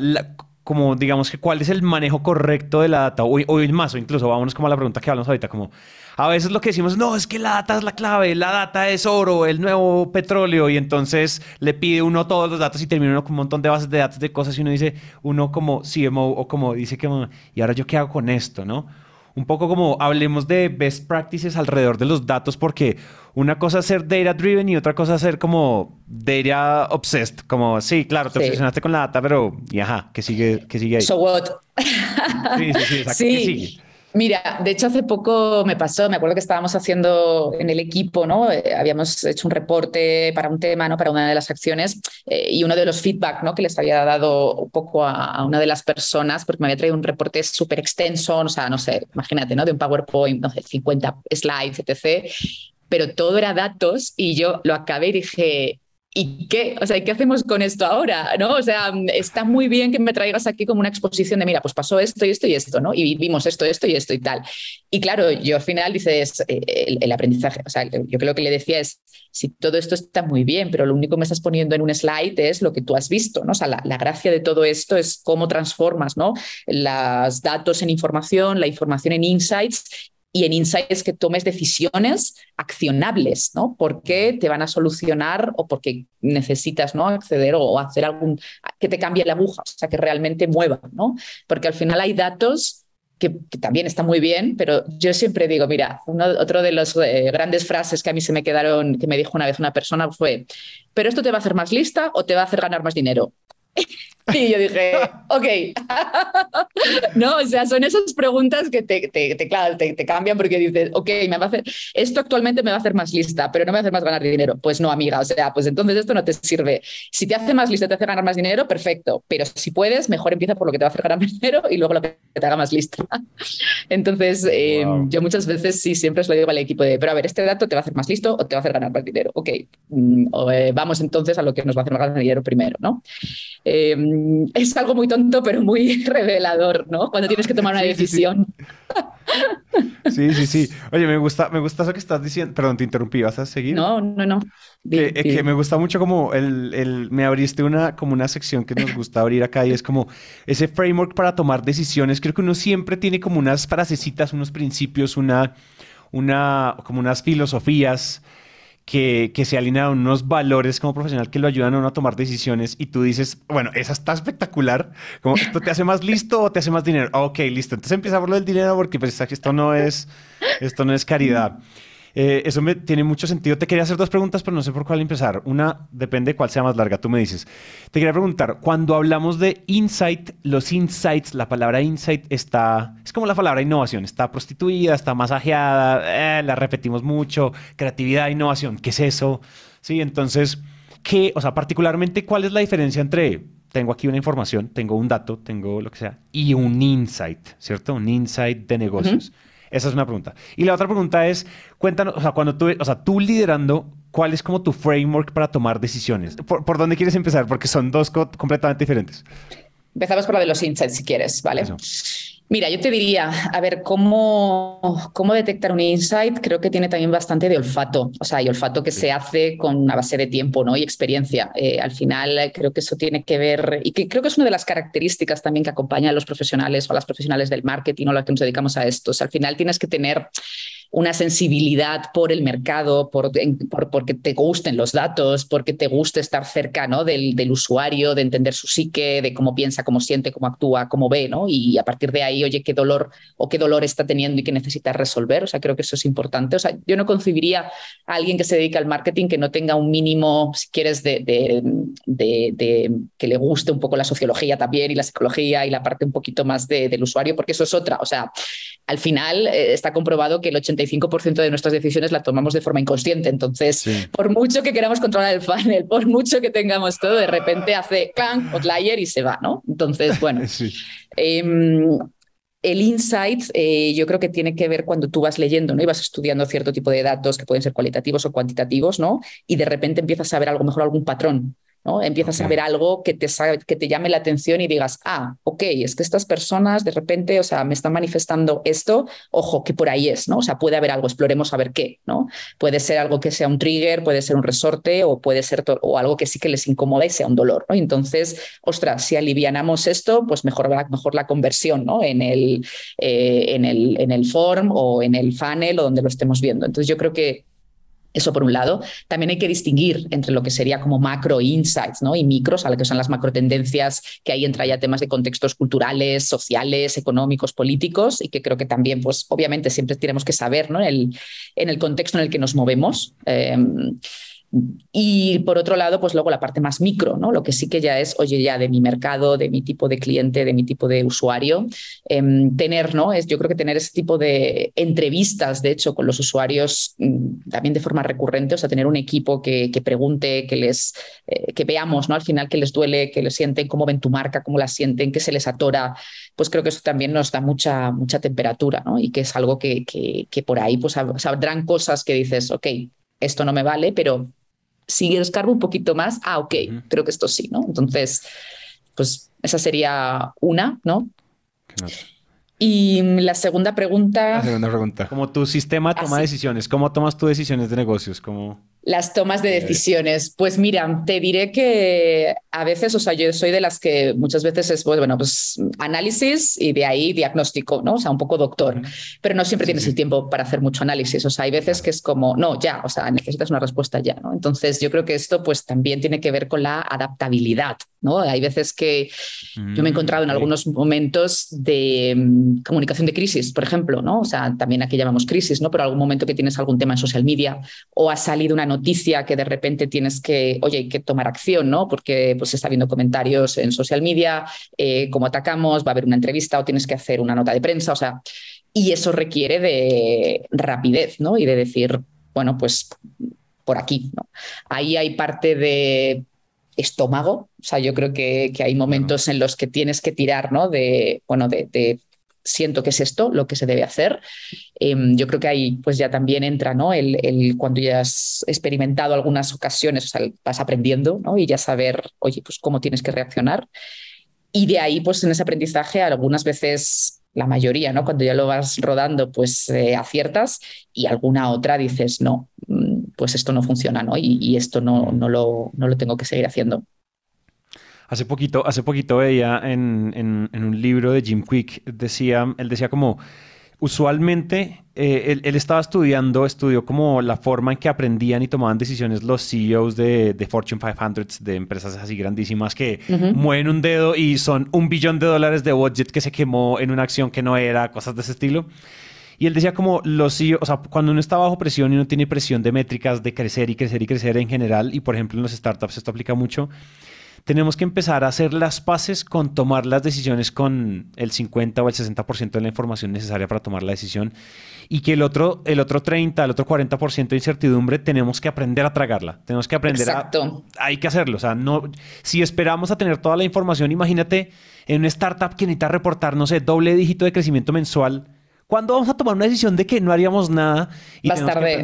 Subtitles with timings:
[0.69, 3.97] como digamos que cuál es el manejo correcto de la data o, o más, o
[3.97, 5.71] incluso vámonos como a la pregunta que hablamos ahorita, como
[6.19, 8.87] a veces lo que decimos, no, es que la data es la clave, la data
[8.91, 13.13] es oro, el nuevo petróleo, y entonces le pide uno todos los datos y termina
[13.13, 15.81] uno con un montón de bases de datos de cosas y uno dice, uno como
[15.81, 17.09] CMO o como dice que,
[17.55, 18.89] y ahora yo qué hago con esto, ¿no?
[19.35, 22.97] Un poco como hablemos de best practices alrededor de los datos, porque
[23.35, 27.41] una cosa es ser data driven y otra cosa es ser como data obsessed.
[27.47, 30.97] Como, sí, claro, te obsesionaste con la data, pero, y ajá, ¿qué sigue, qué sigue
[30.97, 31.03] ahí?
[31.03, 31.45] So what?
[31.77, 33.25] Sí, sí, sí, exacto.
[33.25, 33.83] ¿Qué sigue?
[34.15, 38.27] Mira, de hecho hace poco me pasó, me acuerdo que estábamos haciendo en el equipo,
[38.27, 38.51] ¿no?
[38.51, 40.97] Eh, habíamos hecho un reporte para un tema, ¿no?
[40.97, 43.55] Para una de las acciones eh, y uno de los feedback, ¿no?
[43.55, 46.97] Que les había dado un poco a, una de las personas, porque me había traído
[46.97, 49.67] un reporte súper extenso, o sea, no sé, imagínate, ¿no?
[49.67, 52.31] De un PowerPoint, no sé, 50 slides, etc.
[52.89, 55.81] Pero todo era datos y yo lo acabé y dije,
[56.15, 56.75] ¿Y qué?
[56.81, 58.35] O sea, ¿qué hacemos con esto ahora?
[58.39, 58.55] ¿no?
[58.55, 61.75] O sea, está muy bien que me traigas aquí como una exposición de, mira, pues
[61.75, 62.95] pasó esto y esto y esto, ¿no?
[62.95, 64.41] Y vimos esto, esto y esto y tal.
[64.91, 68.51] Y claro, yo al final dices, eh, el, aprendizaje, o sea, yo creo que le
[68.51, 71.75] decía es, si todo esto está muy bien, pero lo único que me estás poniendo
[71.75, 73.53] en un slide es lo que tú has visto, ¿no?
[73.53, 76.33] O sea, la, la gracia de todo esto es cómo transformas, ¿no?
[76.67, 83.53] Los datos en información, la información en insights y en insights que tomes decisiones accionables,
[83.55, 83.75] ¿no?
[83.79, 87.09] Porque te van a solucionar o porque necesitas, ¿no?
[87.09, 88.39] Acceder o hacer algún,
[88.79, 91.15] que te cambie la aguja, o sea, que realmente mueva, ¿no?
[91.47, 92.85] Porque al final hay datos
[93.19, 97.31] que, también están muy bien, pero yo siempre digo, mira, uno, otro de las eh,
[97.33, 100.11] grandes frases que a mí se me quedaron, que me dijo una vez una persona
[100.13, 100.47] fue,
[100.95, 102.95] pero esto te va a hacer más lista o te va a hacer ganar más
[102.95, 103.33] dinero.
[104.33, 104.93] Y yo dije,
[105.29, 105.47] ok.
[107.15, 111.39] no, o sea, son esas preguntas que te, te, te, cambian porque dices, ok, me
[111.39, 111.65] va a hacer,
[111.95, 114.05] esto actualmente me va a hacer más lista, pero no me va a hacer más
[114.05, 114.57] ganar dinero.
[114.59, 116.83] Pues no, amiga, o sea, pues entonces esto no te sirve.
[117.11, 120.33] Si te hace más lista, te hace ganar más dinero, perfecto, pero si puedes, mejor
[120.33, 122.47] empieza por lo que te va a hacer ganar dinero y luego lo que te
[122.47, 123.05] haga más lista.
[123.89, 127.15] entonces, eh, yo muchas veces sí, siempre os lo digo al equipo de, pero a
[127.15, 128.91] ver, este dato te va a hacer más listo o te va a hacer ganar
[128.91, 129.31] más dinero.
[129.35, 129.51] Ok,
[129.89, 132.77] mm, eh, vamos entonces a lo que nos va a hacer más ganar dinero primero,
[132.81, 133.03] ¿no?
[133.65, 133.97] Eh,
[134.55, 137.11] es algo muy tonto, pero muy revelador, ¿no?
[137.11, 138.47] Cuando tienes que tomar una decisión.
[140.11, 140.69] Sí, sí, sí.
[140.91, 142.55] Oye, me gusta, me gusta eso que estás diciendo.
[142.55, 143.77] Perdón, te interrumpí, ¿vas a seguir?
[143.77, 144.41] No, no, no.
[144.91, 148.75] Que, que, me gusta mucho como el, el, me abriste una, como una sección que
[148.75, 150.09] nos gusta abrir acá y es como
[150.47, 152.21] ese framework para tomar decisiones.
[152.21, 155.55] Creo que uno siempre tiene como unas frasecitas, unos principios, una,
[156.11, 158.23] una, como unas filosofías
[158.89, 162.17] que, que, se alinean unos valores como profesional que lo ayudan a uno a tomar
[162.17, 166.51] decisiones y tú dices, bueno, esa está espectacular, como esto te hace más listo o
[166.51, 167.11] te hace más dinero.
[167.13, 167.75] ok, listo.
[167.75, 170.09] Entonces empieza a hablar del dinero porque pues, esto no es,
[170.61, 171.59] esto no es caridad.
[172.15, 173.59] Eh, eso me tiene mucho sentido.
[173.59, 175.43] Te quería hacer dos preguntas, pero no sé por cuál empezar.
[175.45, 177.47] Una depende de cuál sea más larga, tú me dices.
[177.91, 183.27] Te quería preguntar, cuando hablamos de insight, los insights, la palabra insight está, es como
[183.27, 189.01] la palabra innovación, está prostituida, está masajeada, eh, la repetimos mucho, creatividad, innovación, ¿qué es
[189.01, 189.41] eso?
[189.81, 190.63] Sí, entonces,
[191.03, 195.09] ¿qué, o sea, particularmente, cuál es la diferencia entre tengo aquí una información, tengo un
[195.09, 197.95] dato, tengo lo que sea, y un insight, ¿cierto?
[197.95, 199.33] Un insight de negocios.
[199.71, 200.35] Esa es una pregunta.
[200.57, 201.47] Y la otra pregunta es,
[201.79, 205.49] cuéntanos, o sea, cuando tú, o sea, tú liderando, ¿cuál es como tu framework para
[205.49, 206.37] tomar decisiones?
[206.37, 207.47] ¿Por, dónde quieres empezar?
[207.47, 209.25] Porque son dos completamente diferentes.
[209.95, 211.65] Empezamos por la de los insights, si quieres, ¿vale?
[212.51, 216.39] Mira, yo te diría, a ver, ¿cómo, ¿cómo detectar un insight?
[216.41, 219.77] Creo que tiene también bastante de olfato, o sea, y olfato que se hace con
[219.77, 220.75] una base de tiempo ¿no?
[220.75, 221.51] y experiencia.
[221.55, 224.47] Eh, al final, creo que eso tiene que ver, y que creo que es una
[224.47, 228.07] de las características también que acompaña a los profesionales o a las profesionales del marketing
[228.07, 229.13] o a las que nos dedicamos a esto.
[229.21, 230.29] al final tienes que tener
[230.91, 233.31] una sensibilidad por el mercado, por,
[233.91, 237.05] porque te gusten los datos, porque te guste estar cerca ¿no?
[237.05, 241.11] del, del, usuario, de entender su psique, de cómo piensa, cómo siente, cómo actúa, cómo
[241.11, 241.45] ve, ¿no?
[241.47, 244.53] Y a partir de ahí, oye, qué dolor o qué dolor está teniendo y qué
[244.53, 245.45] necesita resolver.
[245.45, 246.57] O sea, creo que eso es importante.
[246.57, 247.71] O sea, yo no concebiría
[248.07, 251.23] a alguien que se dedica al marketing que no tenga un mínimo, si quieres, de,
[252.07, 256.07] de, que le guste un poco la sociología también y la psicología y la parte
[256.07, 257.99] un poquito más del usuario, porque eso es otra.
[258.01, 258.33] O sea,
[258.89, 262.61] al final eh, está comprobado que el 80 85% de nuestras decisiones las tomamos de
[262.61, 263.29] forma inconsciente.
[263.29, 267.75] Entonces, por mucho que queramos controlar el funnel, por mucho que tengamos todo, de repente
[267.75, 269.63] hace clank, outlier y se va, ¿no?
[269.69, 270.43] Entonces, bueno.
[271.21, 271.99] Em,
[272.63, 275.83] el insight eh, yo creo que tiene que ver cuando tú vas leyendo ¿no?
[275.83, 279.21] y vas estudiando cierto tipo de datos que pueden ser cualitativos o cuantitativos, ¿no?
[279.49, 281.57] Y de repente empiezas a ver a lo mejor algún patrón.
[282.03, 283.27] Empiezas a ver algo que te,
[283.67, 287.41] que te llame la atención y digas, ah, ok, es que estas personas de repente,
[287.41, 290.39] o sea, me están manifestando esto, ojo, que por ahí es, ¿no?
[290.39, 292.29] O sea, puede haber algo, exploremos a ver qué, ¿no?
[292.59, 295.99] Puede ser algo que sea un trigger, puede ser un resorte o puede ser o
[295.99, 297.75] algo que sí que les incomoda y sea un dolor, ¿no?
[297.75, 302.03] Entonces, ostras, si alivianamos esto, pues mejor, mejor la conversión, ¿no?
[302.03, 302.67] En el,
[302.99, 306.67] eh, en, el, en el form o en el funnel o donde lo estemos viendo.
[306.67, 307.45] Entonces, yo creo que
[308.13, 308.81] Eso por un lado.
[309.07, 312.17] También hay que distinguir entre lo que sería como macro insights ¿no?
[312.17, 315.09] y micros, a lo que son las macro tendencias, que ahí entra ya temas de
[315.09, 320.33] contextos culturales, sociales, económicos, políticos, y que creo que también, pues obviamente siempre tenemos que
[320.33, 320.81] saber ¿no?
[320.81, 321.19] en, el,
[321.55, 323.15] en el contexto en el que nos movemos.
[323.27, 323.57] Eh,
[324.51, 327.33] y por otro lado, pues luego la parte más micro, ¿no?
[327.33, 329.99] Lo que sí que ya es, oye, ya de mi mercado, de mi tipo de
[329.99, 331.67] cliente, de mi tipo de usuario,
[332.07, 333.13] em, tener, ¿no?
[333.13, 337.51] Es, yo creo que tener ese tipo de entrevistas, de hecho, con los usuarios mm,
[337.51, 340.95] también de forma recurrente, o sea, tener un equipo que, que pregunte, que les,
[341.27, 342.15] eh, que veamos, ¿no?
[342.15, 345.13] Al final, que les duele, que les sienten, cómo ven tu marca, cómo la sienten,
[345.13, 345.95] que se les atora,
[346.37, 348.99] pues creo que eso también nos da mucha, mucha temperatura, ¿no?
[348.99, 352.67] Y que es algo que, que, que por ahí, pues, saldrán cosas que dices, ok,
[353.21, 354.31] esto no me vale, pero
[354.89, 356.55] si escarbo un poquito más, ah, ok,
[356.89, 357.65] creo que esto sí, ¿no?
[357.67, 358.23] Entonces,
[358.97, 361.09] pues esa sería una, ¿no?
[362.59, 364.39] Y la segunda pregunta.
[364.39, 365.09] La segunda pregunta.
[365.09, 368.21] Como tu sistema toma ah, decisiones, ¿cómo tomas tus decisiones de negocios?
[368.21, 368.61] ¿Cómo...
[368.89, 370.33] Las tomas de decisiones.
[370.35, 374.43] Pues mira, te diré que a veces, o sea, yo soy de las que muchas
[374.43, 377.97] veces es, pues, bueno, pues análisis y de ahí diagnóstico, ¿no?
[377.97, 378.81] O sea, un poco doctor,
[379.21, 381.23] pero no siempre tienes el tiempo para hacer mucho análisis.
[381.27, 384.15] O sea, hay veces que es como, no, ya, o sea, necesitas una respuesta ya,
[384.23, 384.33] ¿no?
[384.33, 388.21] Entonces, yo creo que esto, pues, también tiene que ver con la adaptabilidad, ¿no?
[388.21, 389.11] Hay veces que
[389.55, 394.01] yo me he encontrado en mm, algunos momentos de mm, comunicación de crisis, por ejemplo,
[394.01, 394.21] ¿no?
[394.21, 395.71] O sea, también aquí llamamos crisis, ¿no?
[395.71, 397.61] Pero algún momento que tienes algún tema en social media
[397.93, 401.71] o ha salido una noticia que de repente tienes que, oye, hay que tomar acción,
[401.71, 401.89] ¿no?
[401.89, 404.45] Porque pues está viendo comentarios en social media,
[404.77, 407.61] eh, cómo atacamos, va a haber una entrevista o tienes que hacer una nota de
[407.61, 408.21] prensa, o sea,
[408.73, 411.39] y eso requiere de rapidez, ¿no?
[411.39, 412.01] Y de decir,
[412.35, 412.89] bueno, pues
[413.65, 414.29] por aquí, ¿no?
[414.69, 416.25] Ahí hay parte de
[416.77, 420.53] estómago, o sea, yo creo que, que hay momentos en los que tienes que tirar,
[420.53, 420.69] ¿no?
[420.69, 421.99] De, bueno, de, de
[422.49, 424.21] siento que es esto lo que se debe hacer.
[424.81, 426.93] Em, yo creo que ahí pues ya también entra ¿no?
[426.93, 431.37] el, cuando ya has experimentado algunas ocasiones, o sea, vas aprendiendo ¿no?
[431.39, 433.69] y ya saber, oye, pues cómo tienes que reaccionar.
[434.53, 438.05] Y de ahí, pues en ese aprendizaje, algunas veces, la mayoría, ¿no?
[438.05, 440.61] Cuando ya lo vas rodando, pues eh, aciertas
[440.93, 444.17] y alguna otra dices, no, mm, pues esto no funciona, ¿no?
[444.17, 446.83] Y, y esto no, no, lo, no lo tengo que seguir haciendo.
[448.09, 453.19] Hace poquito, hace poquito veía en, un libro de Jim Quick, decía, él decía como,
[453.81, 459.23] usualmente eh, él, estaba estudiando, estudió como la forma en que aprendían y tomaban decisiones
[459.23, 463.01] los CEOs de, Fortune 500, de empresas así grandísimas que
[463.35, 466.91] mueven un dedo y son un billón de dólares de budget que se quemó en
[466.91, 468.65] una acción que no era, cosas de ese estilo.
[469.41, 472.07] Y él decía como los CEOs, o sea, cuando uno está bajo presión y no
[472.07, 475.39] tiene presión de métricas de crecer y crecer y crecer en general, y por ejemplo
[475.39, 476.71] en los startups esto aplica mucho,
[477.49, 481.89] tenemos que empezar a hacer las paces con tomar las decisiones con el 50 o
[481.89, 484.35] el 60% de la información necesaria para tomar la decisión
[484.91, 488.85] y que el otro, el otro 30, el otro 40% de incertidumbre tenemos que aprender
[488.85, 489.41] a tragarla.
[489.47, 490.67] Tenemos que aprender Exacto.
[490.79, 490.85] a...
[490.85, 491.39] Hay que hacerlo.
[491.39, 491.91] O sea, no,
[492.23, 494.51] si esperamos a tener toda la información, imagínate
[494.87, 498.29] en una startup que necesita reportar, no sé, doble dígito de crecimiento mensual.
[498.67, 500.91] ¿Cuándo vamos a tomar una decisión de que no haríamos nada?
[501.23, 501.83] Y Más tarde.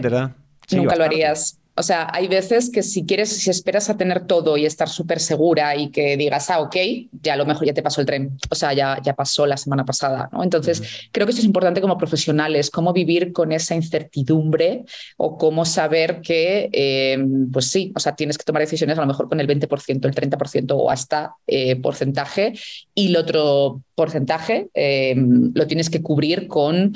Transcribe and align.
Nunca 0.72 0.94
lo 0.94 1.04
harías. 1.04 1.58
O 1.76 1.82
sea, 1.82 2.08
hay 2.12 2.28
veces 2.28 2.70
que 2.70 2.82
si 2.82 3.04
quieres, 3.04 3.30
si 3.30 3.50
esperas 3.50 3.90
a 3.90 3.96
tener 3.96 4.26
todo 4.26 4.56
y 4.56 4.64
estar 4.64 4.88
súper 4.88 5.18
segura 5.18 5.74
y 5.74 5.90
que 5.90 6.16
digas, 6.16 6.48
ah, 6.50 6.60
ok, 6.60 6.76
ya 7.20 7.34
a 7.34 7.36
lo 7.36 7.46
mejor 7.46 7.66
ya 7.66 7.74
te 7.74 7.82
pasó 7.82 8.00
el 8.00 8.06
tren. 8.06 8.38
O 8.50 8.54
sea, 8.54 8.72
ya, 8.72 9.00
ya 9.02 9.14
pasó 9.14 9.44
la 9.44 9.56
semana 9.56 9.84
pasada, 9.84 10.28
¿no? 10.32 10.44
Entonces, 10.44 10.82
creo 11.10 11.26
que 11.26 11.32
eso 11.32 11.40
es 11.40 11.46
importante 11.46 11.80
como 11.80 11.98
profesionales, 11.98 12.70
cómo 12.70 12.92
vivir 12.92 13.32
con 13.32 13.50
esa 13.52 13.74
incertidumbre 13.74 14.84
o 15.16 15.36
cómo 15.36 15.64
saber 15.64 16.20
que, 16.20 16.70
eh, 16.72 17.18
pues 17.52 17.70
sí, 17.70 17.92
o 17.96 18.00
sea, 18.00 18.14
tienes 18.14 18.38
que 18.38 18.44
tomar 18.44 18.62
decisiones 18.62 18.96
a 18.96 19.00
lo 19.00 19.08
mejor 19.08 19.28
con 19.28 19.40
el 19.40 19.46
20%, 19.48 20.06
el 20.06 20.14
30% 20.14 20.76
o 20.76 20.90
hasta 20.90 21.34
eh, 21.46 21.76
porcentaje 21.76 22.52
y 22.94 23.08
el 23.08 23.16
otro 23.16 23.82
porcentaje 23.94 24.68
eh, 24.74 25.14
lo 25.16 25.66
tienes 25.66 25.90
que 25.90 26.02
cubrir 26.02 26.46
con 26.46 26.92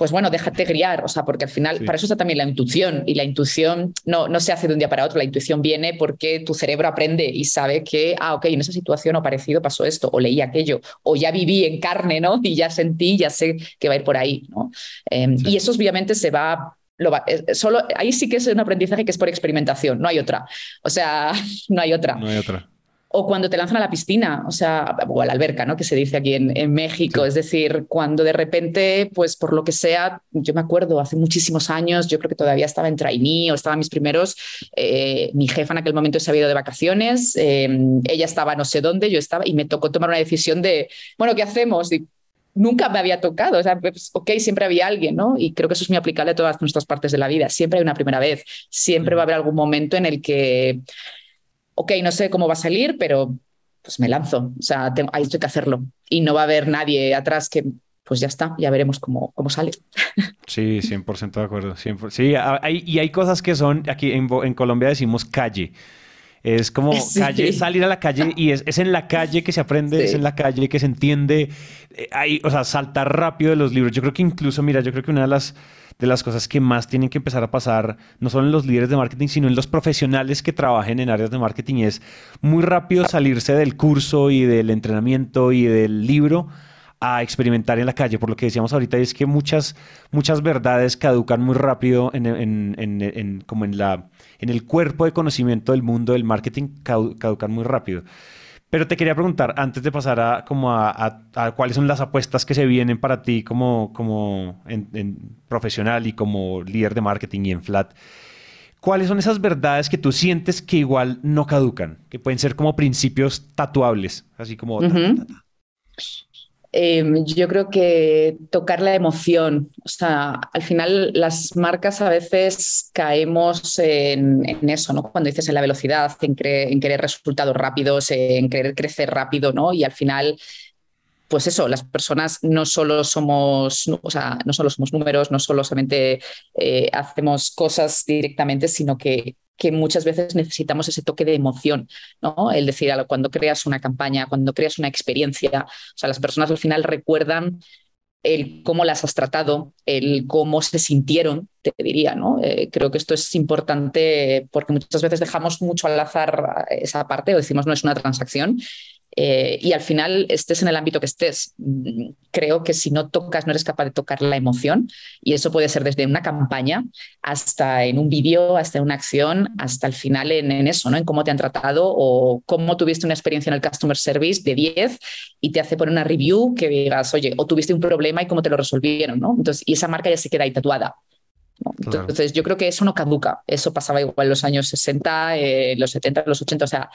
pues 0.00 0.12
bueno, 0.12 0.30
déjate 0.30 0.64
guiar, 0.64 1.04
o 1.04 1.08
sea, 1.08 1.26
porque 1.26 1.44
al 1.44 1.50
final, 1.50 1.84
para 1.84 1.96
eso 1.96 2.06
está 2.06 2.16
también 2.16 2.38
la 2.38 2.44
intuición, 2.44 3.02
y 3.04 3.14
la 3.14 3.22
intuición 3.22 3.92
no, 4.06 4.28
no 4.28 4.40
se 4.40 4.50
hace 4.50 4.66
de 4.66 4.72
un 4.72 4.78
día 4.78 4.88
para 4.88 5.04
otro, 5.04 5.18
la 5.18 5.24
intuición 5.24 5.60
viene 5.60 5.92
porque 5.92 6.40
tu 6.40 6.54
cerebro 6.54 6.88
aprende 6.88 7.26
y 7.26 7.44
sabe 7.44 7.84
que, 7.84 8.16
ah, 8.18 8.32
ok, 8.32 8.46
en 8.46 8.60
esa 8.62 8.72
situación 8.72 9.16
o 9.16 9.22
parecido 9.22 9.60
pasó 9.60 9.84
esto, 9.84 10.08
o 10.10 10.18
leí 10.18 10.40
aquello, 10.40 10.80
o 11.02 11.16
ya 11.16 11.30
viví 11.30 11.66
en 11.66 11.80
carne, 11.80 12.18
¿no? 12.18 12.40
Y 12.42 12.54
ya 12.54 12.70
sentí, 12.70 13.18
ya 13.18 13.28
sé 13.28 13.58
que 13.78 13.88
va 13.88 13.94
a 13.94 13.98
ir 13.98 14.04
por 14.04 14.16
ahí, 14.16 14.44
¿no? 14.48 14.70
Em, 15.10 15.36
y 15.44 15.56
eso 15.56 15.70
obviamente 15.70 16.14
se 16.14 16.30
va 16.30 16.74
lo 16.96 17.10
va, 17.10 17.22
eh, 17.26 17.54
solo, 17.54 17.80
ahí 17.94 18.10
sí 18.10 18.26
que 18.26 18.38
es 18.38 18.46
un 18.46 18.58
aprendizaje 18.58 19.04
que 19.04 19.10
es 19.10 19.18
por 19.18 19.28
experimentación, 19.28 20.00
no 20.00 20.08
hay 20.08 20.18
otra. 20.18 20.46
O 20.82 20.88
sea, 20.88 21.32
no 21.68 21.82
hay 21.82 21.92
otra. 21.92 22.14
No 22.14 22.26
hay 22.26 22.38
otra 22.38 22.69
o 23.12 23.26
cuando 23.26 23.50
te 23.50 23.56
lanzan 23.56 23.78
a 23.78 23.80
la 23.80 23.90
piscina, 23.90 24.44
o 24.46 24.52
sea, 24.52 24.96
o 25.08 25.20
a 25.20 25.26
la 25.26 25.32
alberca, 25.32 25.66
¿no? 25.66 25.76
Que 25.76 25.82
se 25.82 25.96
dice 25.96 26.16
aquí 26.16 26.34
en, 26.34 26.72
México. 26.72 27.24
Es 27.24 27.34
decir, 27.34 27.86
cuando 27.88 28.22
de 28.22 28.32
repente, 28.32 29.10
pues 29.12 29.34
por 29.34 29.52
lo 29.52 29.64
que 29.64 29.72
sea, 29.72 30.22
yo 30.30 30.54
me 30.54 30.60
acuerdo 30.60 31.00
hace 31.00 31.16
muchísimos 31.16 31.70
años, 31.70 32.06
yo 32.06 32.18
creo 32.18 32.28
que 32.28 32.36
todavía 32.36 32.66
estaba 32.66 32.86
en 32.86 32.94
trainee 32.94 33.50
o 33.50 33.54
estaba 33.54 33.74
en 33.74 33.80
mis 33.80 33.88
primeros, 33.88 34.36
eh, 34.76 35.32
mi 35.34 35.48
jefa 35.48 35.74
en 35.74 35.78
aquel 35.78 35.92
momento 35.92 36.20
se 36.20 36.30
había 36.30 36.42
ido 36.42 36.48
de 36.48 36.54
vacaciones, 36.54 37.34
em, 37.34 38.00
ella 38.04 38.26
estaba 38.26 38.54
no 38.54 38.64
sé 38.64 38.80
dónde, 38.80 39.10
yo 39.10 39.18
estaba, 39.18 39.42
y 39.44 39.54
me 39.54 39.64
tocó 39.64 39.90
tomar 39.90 40.10
una 40.10 40.18
decisión 40.18 40.62
de, 40.62 40.88
bueno, 41.18 41.34
¿qué 41.34 41.42
hacemos? 41.42 41.90
Y, 41.92 42.06
nunca 42.54 42.88
me 42.88 42.98
había 42.98 43.20
tocado. 43.20 43.58
O 43.58 43.62
sea, 43.62 43.78
pues, 43.80 44.10
ok, 44.12 44.32
siempre 44.38 44.64
había 44.64 44.86
alguien, 44.86 45.16
¿no? 45.16 45.34
Y 45.38 45.54
creo 45.54 45.68
que 45.68 45.74
eso 45.74 45.84
es 45.84 45.90
muy 45.90 45.96
aplicable 45.96 46.32
a 46.32 46.34
todas 46.34 46.60
nuestras 46.60 46.84
partes 46.84 47.12
de 47.12 47.18
la 47.18 47.28
vida. 47.28 47.48
Siempre 47.48 47.78
hay 47.78 47.82
una 47.82 47.94
primera 47.94 48.18
vez. 48.18 48.44
Siempre 48.68 49.14
va 49.14 49.22
a 49.22 49.24
haber 49.24 49.36
algún 49.36 49.54
momento 49.54 49.96
en 49.96 50.06
el 50.06 50.20
que 50.20 50.80
ok, 51.80 51.92
no 52.02 52.12
sé 52.12 52.28
cómo 52.28 52.46
va 52.46 52.52
a 52.52 52.56
salir, 52.56 52.96
pero 52.98 53.34
pues 53.82 53.98
me 54.00 54.08
lanzo, 54.08 54.52
o 54.58 54.62
sea, 54.62 54.92
ahí 55.12 55.22
estoy 55.22 55.40
que 55.40 55.46
hacerlo. 55.46 55.82
Y 56.08 56.20
no 56.20 56.34
va 56.34 56.42
a 56.42 56.44
haber 56.44 56.68
nadie 56.68 57.14
atrás 57.14 57.48
que, 57.48 57.64
pues 58.04 58.20
ya 58.20 58.26
está, 58.26 58.54
ya 58.58 58.70
veremos 58.70 58.98
cómo, 59.00 59.32
cómo 59.34 59.50
sale. 59.50 59.72
Sí, 60.46 60.80
100% 60.82 61.30
de 61.38 61.42
acuerdo. 61.42 61.76
Sí, 61.76 62.34
y 62.68 62.98
hay 62.98 63.10
cosas 63.10 63.40
que 63.40 63.54
son, 63.54 63.84
aquí 63.88 64.10
en, 64.10 64.54
Colombia 64.54 64.88
decimos 64.88 65.24
calle. 65.24 65.72
Es 66.42 66.70
como 66.70 66.92
calle, 67.18 67.52
salir 67.52 67.84
a 67.84 67.86
la 67.86 68.00
calle 68.00 68.32
y 68.36 68.50
es, 68.50 68.78
en 68.78 68.92
la 68.92 69.08
calle 69.08 69.42
que 69.42 69.52
se 69.52 69.60
aprende, 69.60 70.04
es 70.04 70.14
en 70.14 70.22
la 70.22 70.34
calle 70.34 70.68
que 70.68 70.78
se 70.78 70.86
entiende. 70.86 71.50
Eh, 71.90 72.40
o 72.42 72.50
sea, 72.50 72.64
saltar 72.64 73.14
rápido 73.16 73.50
de 73.50 73.56
los 73.56 73.72
libros. 73.72 73.92
Yo 73.92 74.02
creo 74.02 74.14
que 74.14 74.22
incluso, 74.22 74.62
mira, 74.62 74.80
yo 74.80 74.92
creo 74.92 75.04
que 75.04 75.10
una 75.10 75.22
de 75.22 75.28
las, 75.28 75.54
de 75.98 76.06
las 76.06 76.22
cosas 76.22 76.48
que 76.48 76.60
más 76.60 76.88
tienen 76.88 77.10
que 77.10 77.18
empezar 77.18 77.42
a 77.42 77.50
pasar, 77.50 77.98
no 78.20 78.30
solo 78.30 78.46
en 78.46 78.52
los 78.52 78.64
líderes 78.64 78.88
de 78.88 78.96
marketing, 78.96 79.28
sino 79.28 79.48
en 79.48 79.54
los 79.54 79.66
profesionales 79.66 80.42
que 80.42 80.52
trabajen 80.52 80.98
en 80.98 81.10
áreas 81.10 81.30
de 81.30 81.38
marketing, 81.38 81.76
es 81.82 82.00
muy 82.40 82.62
rápido 82.62 83.06
salirse 83.06 83.54
del 83.54 83.76
curso 83.76 84.30
y 84.30 84.44
del 84.44 84.70
entrenamiento 84.70 85.52
y 85.52 85.64
del 85.64 86.06
libro 86.06 86.48
a 87.00 87.22
experimentar 87.22 87.78
en 87.78 87.86
la 87.86 87.94
calle. 87.94 88.18
Por 88.18 88.30
lo 88.30 88.36
que 88.36 88.46
decíamos 88.46 88.72
ahorita, 88.72 88.98
es 88.98 89.14
que 89.14 89.26
muchas, 89.26 89.74
muchas 90.10 90.42
verdades 90.42 90.96
caducan 90.96 91.40
muy 91.40 91.54
rápido 91.54 92.10
en, 92.12 92.26
en, 92.26 92.74
en, 92.78 93.40
como 93.46 93.64
en, 93.64 93.78
la, 93.78 94.08
en 94.40 94.48
el 94.48 94.64
cuerpo 94.64 95.04
de 95.04 95.12
conocimiento 95.12 95.72
del 95.72 95.82
mundo 95.82 96.14
del 96.14 96.24
marketing, 96.24 96.68
caducan 96.82 97.50
muy 97.50 97.64
rápido. 97.64 98.02
Pero 98.70 98.86
te 98.86 98.96
quería 98.96 99.16
preguntar, 99.16 99.54
antes 99.56 99.82
de 99.82 99.90
pasar 99.90 100.20
a, 100.20 100.44
como 100.44 100.72
a, 100.72 101.24
a, 101.34 101.52
cuáles 101.52 101.74
son 101.74 101.88
las 101.88 102.00
apuestas 102.00 102.46
que 102.46 102.54
se 102.54 102.66
vienen 102.66 102.98
para 102.98 103.20
ti 103.22 103.42
como, 103.42 103.92
como 103.92 104.62
en, 104.66 105.36
profesional 105.48 106.06
y 106.06 106.12
como 106.12 106.62
líder 106.62 106.94
de 106.94 107.00
marketing 107.00 107.40
y 107.46 107.50
en 107.50 107.64
Flat, 107.64 107.94
¿cuáles 108.80 109.08
son 109.08 109.18
esas 109.18 109.40
verdades 109.40 109.90
que 109.90 109.98
tú 109.98 110.12
sientes 110.12 110.62
que 110.62 110.76
igual 110.76 111.18
no 111.22 111.46
caducan? 111.46 111.98
Que 112.08 112.20
pueden 112.20 112.38
ser 112.38 112.54
como 112.54 112.76
principios 112.76 113.48
tatuables, 113.56 114.24
así 114.38 114.56
como... 114.56 114.80
Em, 116.72 117.24
yo 117.24 117.48
creo 117.48 117.68
que 117.68 118.36
tocar 118.50 118.80
la 118.80 118.94
emoción, 118.94 119.72
o 119.84 119.88
sea, 119.88 120.40
al 120.52 120.62
final 120.62 121.10
las 121.14 121.56
marcas 121.56 122.00
a 122.00 122.08
veces 122.08 122.90
caemos 122.92 123.78
en, 123.80 124.44
eso, 124.68 124.92
¿no? 124.92 125.02
Cuando 125.02 125.28
dices 125.28 125.48
en 125.48 125.54
la 125.54 125.62
velocidad, 125.62 126.16
en, 126.22 126.36
querer 126.36 127.00
resultados 127.00 127.56
rápidos, 127.56 128.12
en 128.12 128.48
querer 128.48 128.74
crecer 128.76 129.10
rápido, 129.10 129.52
¿no? 129.52 129.72
Y 129.72 129.82
al 129.82 129.90
final, 129.92 130.38
pues 131.28 131.48
eso, 131.48 131.66
las 131.66 131.82
personas 131.82 132.38
no 132.42 132.64
solo 132.64 133.02
somos, 133.02 133.88
o 134.02 134.10
sea, 134.10 134.38
no 134.44 134.52
solo 134.52 134.70
somos 134.70 134.92
números, 134.92 135.32
no 135.32 135.40
solo 135.40 135.64
solamente 135.64 136.20
eh, 136.54 136.88
hacemos 136.92 137.50
cosas 137.50 138.04
directamente, 138.06 138.68
sino 138.68 138.96
que 138.96 139.34
que 139.60 139.70
muchas 139.70 140.04
veces 140.06 140.34
necesitamos 140.34 140.88
ese 140.88 141.02
toque 141.02 141.26
de 141.26 141.34
emoción, 141.34 141.86
¿no? 142.22 142.50
El 142.50 142.64
decir, 142.64 142.90
cuando 143.06 143.30
creas 143.30 143.66
una 143.66 143.78
campaña, 143.78 144.26
cuando 144.26 144.54
creas 144.54 144.78
una 144.78 144.88
experiencia, 144.88 145.66
o 145.68 145.96
sea, 145.96 146.08
las 146.08 146.18
personas 146.18 146.50
al 146.50 146.56
final 146.56 146.82
recuerdan 146.82 147.60
el 148.22 148.62
cómo 148.64 148.84
las 148.86 149.04
has 149.04 149.14
tratado, 149.14 149.74
el 149.84 150.26
cómo 150.26 150.62
se 150.62 150.78
sintieron, 150.78 151.48
te 151.60 151.74
diría, 151.76 152.14
¿no? 152.14 152.38
Eh, 152.42 152.70
creo 152.72 152.90
que 152.90 152.96
esto 152.98 153.12
es 153.12 153.34
importante 153.34 154.48
porque 154.50 154.72
muchas 154.72 155.02
veces 155.02 155.20
dejamos 155.20 155.60
mucho 155.60 155.86
al 155.86 156.00
azar 156.00 156.66
esa 156.70 157.06
parte 157.06 157.34
o 157.34 157.36
decimos 157.38 157.66
no 157.66 157.74
es 157.74 157.84
una 157.84 157.94
transacción 157.94 158.58
eh, 159.16 159.58
y 159.60 159.72
al 159.72 159.80
final 159.80 160.26
estés 160.28 160.62
en 160.62 160.68
el 160.68 160.76
ámbito 160.76 161.00
que 161.00 161.06
estés. 161.06 161.54
Creo 162.30 162.62
que 162.62 162.74
si 162.74 162.90
no 162.90 163.08
tocas, 163.08 163.46
no 163.46 163.50
eres 163.50 163.64
capaz 163.64 163.84
de 163.84 163.90
tocar 163.90 164.22
la 164.22 164.36
emoción 164.36 164.88
y 165.20 165.32
eso 165.32 165.50
puede 165.50 165.68
ser 165.68 165.82
desde 165.82 166.06
una 166.06 166.22
campaña 166.22 166.84
hasta 167.22 167.84
en 167.84 167.98
un 167.98 168.08
vídeo, 168.08 168.56
hasta 168.56 168.78
en 168.78 168.84
una 168.84 168.94
acción, 168.94 169.48
hasta 169.58 169.86
el 169.86 169.94
final 169.94 170.30
en, 170.30 170.66
eso, 170.68 170.90
¿no? 170.90 170.96
En 170.96 171.04
cómo 171.04 171.24
te 171.24 171.30
han 171.30 171.36
tratado 171.36 171.84
o 171.86 172.42
cómo 172.46 172.76
tuviste 172.76 173.06
una 173.06 173.14
experiencia 173.14 173.50
en 173.50 173.54
el 173.54 173.60
customer 173.60 173.96
service 173.96 174.42
de 174.42 174.54
10 174.54 174.98
y 175.40 175.50
te 175.50 175.60
hace 175.60 175.76
poner 175.76 175.92
una 175.92 176.04
review 176.04 176.54
que 176.54 176.68
digas, 176.68 177.12
oye, 177.14 177.34
o 177.36 177.46
tuviste 177.46 177.74
un 177.74 177.80
problema 177.80 178.22
y 178.22 178.26
cómo 178.26 178.42
te 178.42 178.50
lo 178.50 178.56
resolvieron, 178.56 179.18
¿no? 179.18 179.34
Entonces, 179.36 179.62
y 179.66 179.72
esa 179.72 179.88
marca 179.88 180.08
ya 180.08 180.16
se 180.16 180.30
queda 180.30 180.44
ahí 180.44 180.52
tatuada. 180.52 180.94
Entonces, 181.78 182.32
yo 182.32 182.42
creo 182.42 182.56
que 182.56 182.68
eso 182.68 182.84
no 182.84 182.94
caduca. 182.94 183.42
Eso 183.46 183.72
pasaba 183.72 184.00
igual 184.00 184.26
en 184.26 184.28
los 184.30 184.44
años 184.44 184.68
60, 184.68 185.36
eh, 185.36 185.74
los 185.76 185.90
70, 185.90 186.24
los 186.26 186.40
80. 186.40 186.64
O 186.64 186.68
sea, 186.68 186.90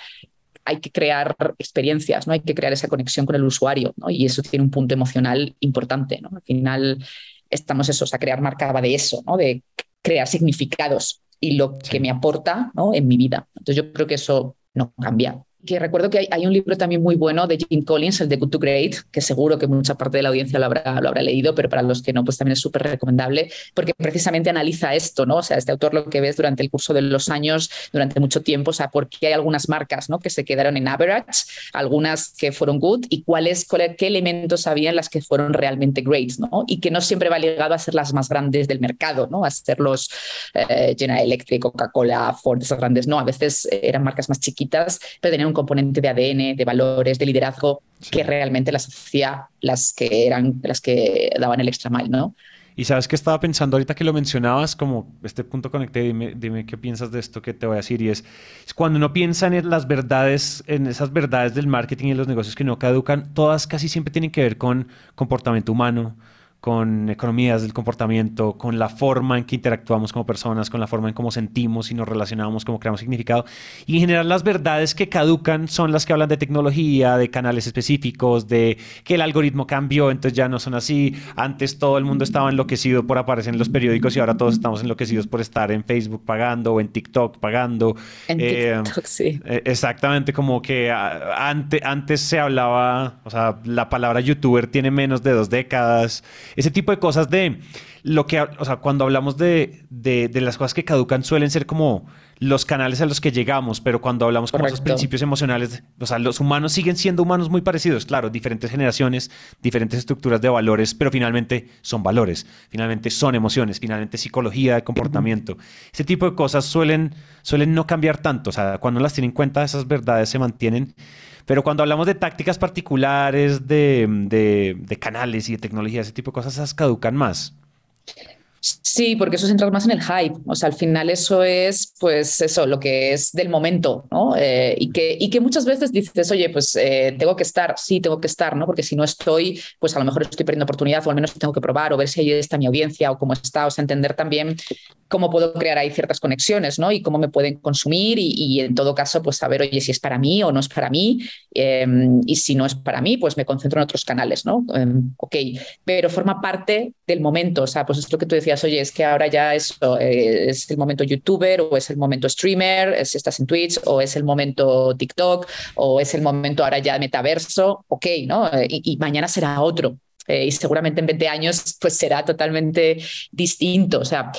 hay 0.66 0.80
que 0.80 0.92
crear 0.92 1.36
experiencias, 1.58 2.28
¿no? 2.28 2.34
Hay 2.34 2.42
que 2.42 2.56
crear 2.56 2.74
esa 2.74 2.88
conexión 2.88 3.26
con 3.26 3.36
el 3.36 3.44
usuario, 3.44 3.94
¿no? 3.98 4.10
Y 4.10 4.26
eso 4.26 4.42
tiene 4.42 4.66
un 4.66 4.72
punto 4.72 4.94
emocional 4.94 5.56
importante, 5.60 6.20
¿no? 6.22 6.30
Al 6.36 6.42
final 6.42 7.06
estamos 7.50 7.88
eso, 7.88 8.04
o 8.06 8.08
sea, 8.08 8.20
crear 8.20 8.42
marca 8.42 8.72
va 8.72 8.82
de 8.82 8.96
eso, 8.96 9.24
¿no? 9.26 9.38
De 9.38 9.64
crear 10.02 10.28
significados 10.28 11.22
y 11.40 11.56
lo 11.56 11.78
que 11.78 12.00
me 12.00 12.10
aporta, 12.10 12.72
¿no? 12.74 12.94
En 12.94 13.08
mi 13.08 13.18
vida. 13.18 13.48
Entonces 13.56 13.84
yo 13.84 13.94
creo 13.94 14.08
que 14.08 14.16
eso 14.16 14.56
no 14.74 14.94
cambia 15.00 15.40
que 15.66 15.80
recuerdo 15.80 16.10
que 16.10 16.28
hay, 16.30 16.46
un 16.46 16.54
libro 16.54 16.78
también 16.78 17.02
muy 17.02 17.16
bueno 17.16 17.48
de 17.48 17.58
Jim 17.58 17.84
Collins, 17.84 18.22
el 18.22 18.30
de 18.30 18.38
Good 18.38 18.50
to 18.50 18.60
Great, 18.60 18.96
que 19.12 19.22
seguro 19.22 19.58
que 19.58 19.68
mucha 19.68 19.96
parte 19.96 20.18
de 20.18 20.24
la 20.24 20.30
audiencia 20.30 20.60
lo 20.60 20.66
habrá, 20.66 21.00
lo 21.02 21.10
habrá 21.10 21.22
leído, 21.22 21.56
pero 21.56 21.70
para 21.70 21.82
los 21.82 22.02
que 22.02 22.14
no, 22.14 22.24
pues 22.24 22.38
también 22.38 22.54
es 22.54 22.60
súper 22.60 22.84
recomendable, 22.84 23.52
porque 23.74 23.94
precisamente 23.94 24.50
analiza 24.50 24.94
esto, 24.94 25.26
¿no? 25.26 25.38
O 25.38 25.44
sea, 25.44 25.58
este 25.58 25.72
autor 25.72 25.94
lo 25.94 26.10
que 26.10 26.22
ves 26.22 26.38
durante 26.38 26.64
el 26.64 26.70
curso 26.70 26.94
de 26.94 27.02
los 27.02 27.30
años, 27.30 27.70
durante 27.92 28.20
mucho 28.20 28.42
tiempo, 28.42 28.72
o 28.72 28.74
sea, 28.74 28.90
por 28.90 29.10
qué 29.10 29.28
hay 29.28 29.34
algunas 29.34 29.68
marcas, 29.70 30.10
¿no? 30.10 30.20
Que 30.20 30.30
se 30.30 30.46
quedaron 30.46 30.78
en 30.78 30.88
average, 30.88 31.46
algunas 31.74 32.30
que 32.30 32.52
fueron 32.52 32.80
good, 32.80 33.06
y 33.10 33.24
cuáles, 33.24 33.66
qué 33.98 34.08
elementos 34.08 34.68
había 34.68 34.92
en 34.92 34.96
las 34.96 35.10
que 35.10 35.22
fueron 35.22 35.54
realmente 35.54 36.02
great, 36.02 36.34
¿no? 36.38 36.64
Y 36.68 36.80
que 36.80 36.92
no 36.92 37.02
siempre 37.02 37.30
va 37.30 37.40
ligado 37.40 37.74
a 37.74 37.80
ser 37.80 37.96
las 37.96 38.14
más 38.14 38.30
grandes 38.30 38.68
del 38.68 38.80
mercado, 38.80 39.28
¿no? 39.32 39.46
A 39.46 39.52
ser 39.52 39.80
los 39.80 40.10
eh, 40.54 40.96
General 40.98 41.24
Electric, 41.24 41.62
Coca-Cola, 41.62 42.34
Ford, 42.42 42.62
esas 42.62 42.78
grandes, 42.78 43.08
no, 43.08 43.20
a 43.20 43.24
veces 43.24 43.68
eran 43.72 44.04
marcas 44.04 44.30
más 44.30 44.40
chiquitas, 44.40 45.00
pero 45.22 45.32
tenían 45.32 45.48
un 45.48 45.54
componente 45.56 46.02
de 46.02 46.10
ADN, 46.10 46.56
de 46.56 46.66
valores, 46.66 47.18
de 47.18 47.26
liderazgo, 47.26 47.82
que 48.12 48.24
realmente 48.24 48.72
las 48.72 48.88
hacía 48.88 49.48
las 49.62 49.94
que 49.94 50.28
eran 50.28 50.60
las 50.62 50.82
que 50.82 51.32
daban 51.40 51.60
el 51.60 51.68
extra 51.68 51.90
mile, 51.90 52.10
¿no? 52.10 52.36
Y 52.78 52.84
sabes 52.84 53.08
que 53.08 53.16
estaba 53.16 53.40
pensando 53.40 53.78
ahorita 53.78 53.96
que 53.96 54.04
lo 54.04 54.12
mencionabas, 54.12 54.76
como 54.76 55.08
este 55.24 55.46
punto 55.46 55.72
conecté, 55.72 56.02
dime, 56.02 56.34
dime 56.36 56.66
qué 56.66 56.78
piensas 56.78 57.10
de 57.10 57.20
esto 57.20 57.42
que 57.42 57.54
te 57.54 57.66
voy 57.66 57.76
a 57.76 57.78
decir. 57.78 58.02
Y 58.02 58.10
es, 58.10 58.26
es, 58.66 58.74
cuando 58.74 58.98
uno 58.98 59.14
piensa 59.14 59.48
en 59.48 59.70
las 59.70 59.88
verdades, 59.88 60.62
en 60.68 60.86
esas 60.88 61.14
verdades 61.14 61.56
del 61.56 61.68
marketing 61.68 62.08
y 62.08 62.14
los 62.16 62.28
negocios 62.28 62.54
que 62.54 62.66
no 62.66 62.78
caducan, 62.78 63.34
todas 63.34 63.66
casi 63.66 63.88
siempre 63.88 64.12
tienen 64.12 64.30
que 64.30 64.42
ver 64.42 64.58
con 64.58 64.90
comportamiento 65.16 65.72
humano, 65.72 66.18
con 66.66 67.12
economías 67.12 67.62
del 67.62 67.74
comportamiento, 67.74 68.54
con 68.58 68.80
la 68.80 68.90
forma 68.90 69.38
en 69.38 69.44
que 69.44 69.54
interactuamos 69.54 70.12
como 70.12 70.26
personas, 70.26 70.72
con 70.72 70.80
la 70.80 70.88
forma 70.88 71.10
en 71.10 71.14
cómo 71.14 71.30
sentimos 71.30 71.92
y 71.92 71.94
nos 71.94 72.08
relacionamos, 72.08 72.66
cómo 72.66 72.80
creamos 72.80 73.02
significado. 73.02 73.46
Y 73.86 73.98
en 73.98 74.00
general 74.00 74.28
las 74.28 74.42
verdades 74.42 74.96
que 74.96 75.08
caducan 75.08 75.68
son 75.68 75.92
las 75.92 76.08
que 76.08 76.14
hablan 76.14 76.28
de 76.28 76.38
tecnología, 76.38 77.18
de 77.18 77.30
canales 77.30 77.68
específicos, 77.68 78.48
de 78.48 78.80
que 79.04 79.14
el 79.14 79.22
algoritmo 79.22 79.68
cambió, 79.68 80.10
entonces 80.10 80.36
ya 80.36 80.50
no 80.50 80.58
son 80.58 80.74
así. 80.74 81.16
Antes 81.36 81.78
todo 81.78 82.00
el 82.00 82.04
mundo 82.04 82.24
estaba 82.24 82.50
enloquecido 82.50 83.06
por 83.06 83.20
aparecer 83.20 83.54
en 83.54 83.60
los 83.60 83.70
periódicos 83.70 84.16
y 84.16 84.20
ahora 84.20 84.36
todos 84.36 84.56
estamos 84.56 84.82
enloquecidos 84.82 85.28
por 85.28 85.42
estar 85.42 85.72
en 85.72 85.84
Facebook 85.84 86.26
pagando 86.26 86.74
o 86.74 86.82
en 86.82 86.88
TikTok 86.88 87.38
pagando. 87.38 87.96
En 88.28 88.40
eh, 88.42 88.82
TikTok, 88.84 89.06
sí. 89.06 89.40
Eh, 89.46 89.62
exactamente, 89.66 90.34
como 90.34 90.64
que 90.64 90.92
antes, 90.92 91.84
antes 91.84 92.22
se 92.22 92.40
hablaba, 92.40 93.20
o 93.24 93.30
sea, 93.30 93.60
la 93.66 93.88
palabra 93.88 94.20
youtuber 94.20 94.66
tiene 94.66 94.90
menos 94.90 95.22
de 95.22 95.30
dos 95.30 95.52
décadas 95.52 96.24
ese 96.56 96.72
tipo 96.72 96.92
de 96.92 97.00
cosas 97.00 97.30
de 97.30 97.60
lo 98.04 98.28
que, 98.28 98.40
o 98.40 98.66
sea, 98.66 98.78
cuando 98.78 99.04
hablamos 99.04 99.38
de, 99.38 99.86
de, 99.90 100.30
las 100.42 100.58
cosas 100.58 100.74
que 100.74 100.86
caducan 100.86 101.24
suelen 101.24 101.50
ser 101.50 101.66
como 101.66 102.06
los 102.38 102.66
canales 102.66 103.02
a 103.02 103.06
los 103.06 103.22
que 103.22 103.32
llegamos, 103.32 103.82
pero 103.82 104.02
cuando 104.02 104.26
hablamos 104.26 104.52
como 104.52 104.68
esos 104.68 104.82
principios 104.82 105.22
emocionales, 105.22 105.84
o 106.00 106.06
sea, 106.06 106.20
los 106.20 106.40
humanos 106.40 106.74
siguen 106.74 106.98
siendo 106.98 107.24
humanos 107.24 107.50
muy 107.50 107.62
parecidos, 107.62 108.06
claro, 108.06 108.30
diferentes 108.30 108.70
generaciones, 108.70 109.32
diferentes 109.62 110.00
estructuras 110.00 110.42
de 110.42 110.50
valores, 110.50 110.94
pero 110.94 111.12
finalmente 111.12 111.70
son 111.82 112.04
valores, 112.04 112.46
finalmente 112.70 113.10
son 113.10 113.36
emociones, 113.36 113.80
finalmente 113.80 114.18
psicología 114.18 114.76
de 114.76 114.84
comportamiento. 114.84 115.58
Ese 115.94 116.04
tipo 116.04 116.30
de 116.30 116.36
cosas 116.36 116.66
suelen, 116.66 117.16
suelen 117.42 117.74
no 117.74 117.88
cambiar 117.88 118.18
tanto, 118.18 118.50
o 118.50 118.54
sea, 118.54 118.78
cuando 118.78 119.00
las 119.00 119.14
tienen 119.14 119.32
en 119.32 119.36
cuenta, 119.36 119.64
esas 119.64 119.88
verdades 119.88 120.30
se 120.30 120.38
mantienen 120.38 120.94
pero 121.46 121.64
cuando 121.64 121.84
hablamos 121.84 122.08
de 122.08 122.16
tácticas 122.16 122.58
particulares, 122.58 123.68
de, 123.68 124.08
de, 124.10 124.98
canales 124.98 125.48
y 125.50 125.54
de 125.54 125.58
tecnología, 125.60 126.02
ese 126.02 126.12
tipo 126.12 126.32
de 126.32 126.36
cosas, 126.36 126.54
esas 126.54 126.74
caducan 126.74 127.16
más. 127.16 127.54
Sí, 128.82 129.16
porque 129.16 129.36
eso 129.36 129.46
es 129.46 129.52
entrar 129.52 129.72
más 129.72 129.86
en 129.86 129.92
el 129.92 130.02
hype. 130.02 130.40
O 130.48 130.56
sea, 130.56 130.68
al 130.68 130.74
final 130.74 131.12
eso 131.12 131.44
es, 131.44 131.94
pues, 132.00 132.42
eso, 132.42 132.66
lo 132.66 132.80
que 132.80 133.14
es 133.14 133.32
del 133.32 133.50
momento, 133.50 134.08
¿no? 134.10 134.36
Eh, 134.36 134.76
y, 134.80 134.92
que, 134.92 135.16
y 135.20 135.30
que 135.30 135.40
muchas 135.40 135.66
veces 135.66 135.92
dices, 135.92 136.32
oye, 136.32 136.50
pues 136.50 136.76
eh, 136.76 137.16
tengo 137.20 137.36
que 137.36 137.44
estar, 137.44 137.76
sí, 137.78 138.00
tengo 138.00 138.20
que 138.20 138.28
estar, 138.28 138.56
¿no? 138.56 138.66
Porque 138.66 138.82
si 138.82 138.96
no 138.96 139.04
estoy, 139.04 139.62
pues 139.80 139.96
a 139.96 140.00
lo 140.00 140.06
mejor 140.06 140.24
estoy 140.24 140.46
perdiendo 140.46 140.64
oportunidad 140.64 141.06
o 141.06 141.10
al 141.12 141.16
menos 141.16 141.34
tengo 141.34 141.54
que 141.54 141.62
probar 141.62 141.94
o 141.94 141.98
ver 141.98 142.08
si 142.08 142.22
ahí 142.22 142.32
está 142.32 142.58
mi 142.58 142.66
audiencia 142.66 143.12
o 143.12 143.20
cómo 143.20 143.34
está, 143.34 143.68
o 143.68 143.72
sea, 143.72 143.84
entender 143.84 144.16
también 144.16 144.56
cómo 145.08 145.30
puedo 145.30 145.54
crear 145.54 145.78
ahí 145.78 145.92
ciertas 145.92 146.20
conexiones, 146.20 146.80
¿no? 146.80 146.92
Y 146.92 147.02
cómo 147.02 147.18
me 147.18 147.30
pueden 147.30 147.56
consumir 147.60 148.18
y, 148.20 148.60
en 148.62 148.74
todo 148.74 148.96
caso, 148.96 149.22
pues 149.22 149.38
saber, 149.38 149.62
oye, 149.62 149.80
si 149.82 149.92
es 149.92 150.00
para 150.00 150.18
mí 150.18 150.42
o 150.44 150.52
no 150.52 150.60
es 150.60 150.68
para 150.68 150.90
mí. 150.90 151.20
Em, 151.54 152.22
y 152.26 152.36
si 152.38 152.56
no 152.56 152.66
es 152.66 152.76
para 152.76 153.02
mí, 153.02 153.18
pues 153.18 153.38
me 153.38 153.46
concentro 153.46 153.80
en 153.80 153.84
otros 153.84 154.04
canales, 154.04 154.46
¿no? 154.46 154.66
Em, 154.74 155.14
ok, 155.18 155.36
pero 155.84 156.10
forma 156.10 156.42
parte 156.42 156.94
del 157.08 157.22
momento, 157.22 157.64
o 157.64 157.68
sea, 157.68 157.86
pues 157.86 158.00
es 158.00 158.12
lo 158.12 158.18
que 158.18 158.26
tú 158.26 158.36
decías, 158.36 158.55
oye, 158.64 158.80
es 158.80 158.92
que 158.92 159.04
ahora 159.04 159.28
ya 159.28 159.54
eso, 159.56 160.00
eh, 160.00 160.50
es 160.50 160.70
el 160.70 160.78
momento 160.78 161.04
youtuber 161.04 161.62
o 161.62 161.78
es 161.78 161.90
el 161.90 161.98
momento 161.98 162.30
streamer, 162.30 163.06
si 163.06 163.18
estás 163.18 163.40
en 163.40 163.46
Twitch 163.46 163.80
o 163.86 164.02
es 164.02 164.16
el 164.16 164.24
momento 164.24 164.96
TikTok 164.96 165.48
o 165.76 166.00
es 166.00 166.14
el 166.14 166.22
momento 166.22 166.64
ahora 166.64 166.80
ya 166.80 166.98
metaverso, 167.00 167.86
ok, 167.88 168.06
¿no? 168.28 168.48
Eh, 168.54 168.68
y, 168.70 168.98
mañana 168.98 169.28
será 169.28 169.62
otro. 169.62 169.98
Eh, 170.28 170.46
y 170.46 170.52
seguramente 170.52 171.02
en 171.02 171.06
20 171.06 171.28
años 171.28 171.78
pues 171.80 171.96
será 171.96 172.26
totalmente 172.26 172.98
distinto. 173.32 174.00
O 174.00 174.06
sea, 174.06 174.32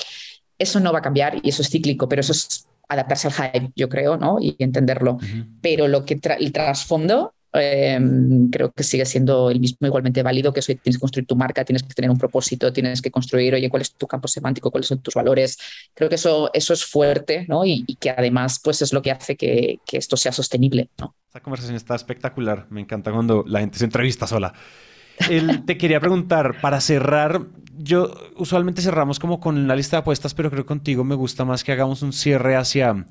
eso 0.57 0.79
no 0.79 0.91
va 0.91 0.99
a 0.99 1.01
cambiar 1.01 1.39
y 1.43 1.49
eso 1.49 1.61
es 1.61 1.69
cíclico, 1.69 2.09
pero 2.09 2.21
eso 2.21 2.31
es 2.33 2.67
adaptarse 2.89 3.27
al 3.27 3.33
hype, 3.33 3.71
yo 3.75 3.89
creo, 3.89 4.17
¿no? 4.17 4.37
Y 4.41 4.55
entenderlo. 4.59 5.17
Pero 5.61 5.87
lo 5.87 6.05
que 6.05 6.19
el 6.39 6.51
trasfondo 6.51 7.33
Em, 7.59 8.49
creo 8.49 8.71
que 8.71 8.83
sigue 8.83 9.05
siendo 9.05 9.49
el 9.49 9.59
mismo 9.59 9.87
igualmente 9.87 10.23
válido 10.23 10.53
que 10.53 10.61
tienes 10.61 10.97
que 10.97 10.99
construir 10.99 11.27
tu 11.27 11.35
marca, 11.35 11.65
tienes 11.65 11.83
que 11.83 11.93
tener 11.93 12.11
un 12.11 12.17
propósito, 12.17 12.71
tienes 12.73 13.01
que 13.01 13.11
construir, 13.11 13.53
oye, 13.53 13.69
cuál 13.69 13.81
es 13.81 13.93
tu 13.93 14.07
campo 14.07 14.27
semántico, 14.27 14.71
cuáles 14.71 14.87
son 14.87 14.99
tus 14.99 15.13
valores. 15.13 15.57
Creo 15.93 16.09
que 16.09 16.15
eso, 16.15 16.49
eso 16.53 16.73
es 16.73 16.85
fuerte 16.85 17.45
¿no? 17.47 17.65
y, 17.65 17.85
que 17.99 18.09
además 18.09 18.59
pues 18.63 18.81
es 18.81 18.93
lo 18.93 19.01
que 19.01 19.11
hace 19.11 19.35
que, 19.35 19.79
que 19.85 19.97
esto 19.97 20.17
sea 20.17 20.31
sostenible. 20.31 20.89
¿no? 20.99 21.15
Esta 21.27 21.41
conversación 21.41 21.75
está 21.75 21.95
espectacular, 21.95 22.67
me 22.69 22.81
encanta 22.81 23.11
cuando 23.11 23.43
la 23.47 23.59
gente 23.59 23.79
se 23.79 23.85
entrevista 23.85 24.27
sola. 24.27 24.53
te 25.65 25.77
quería 25.77 25.99
preguntar, 25.99 26.59
para 26.61 26.79
cerrar, 26.81 27.41
yo 27.77 28.13
usualmente 28.35 28.81
cerramos 28.81 29.19
como 29.19 29.39
con 29.39 29.57
una 29.57 29.75
lista 29.75 29.97
de 29.97 30.01
apuestas, 30.01 30.33
pero 30.33 30.49
creo 30.49 30.63
que 30.63 30.67
contigo 30.67 31.03
me 31.03 31.15
gusta 31.15 31.45
más 31.45 31.63
que 31.63 31.71
hagamos 31.71 32.01
un 32.01 32.13
cierre 32.13 32.55
hacia 32.55 33.05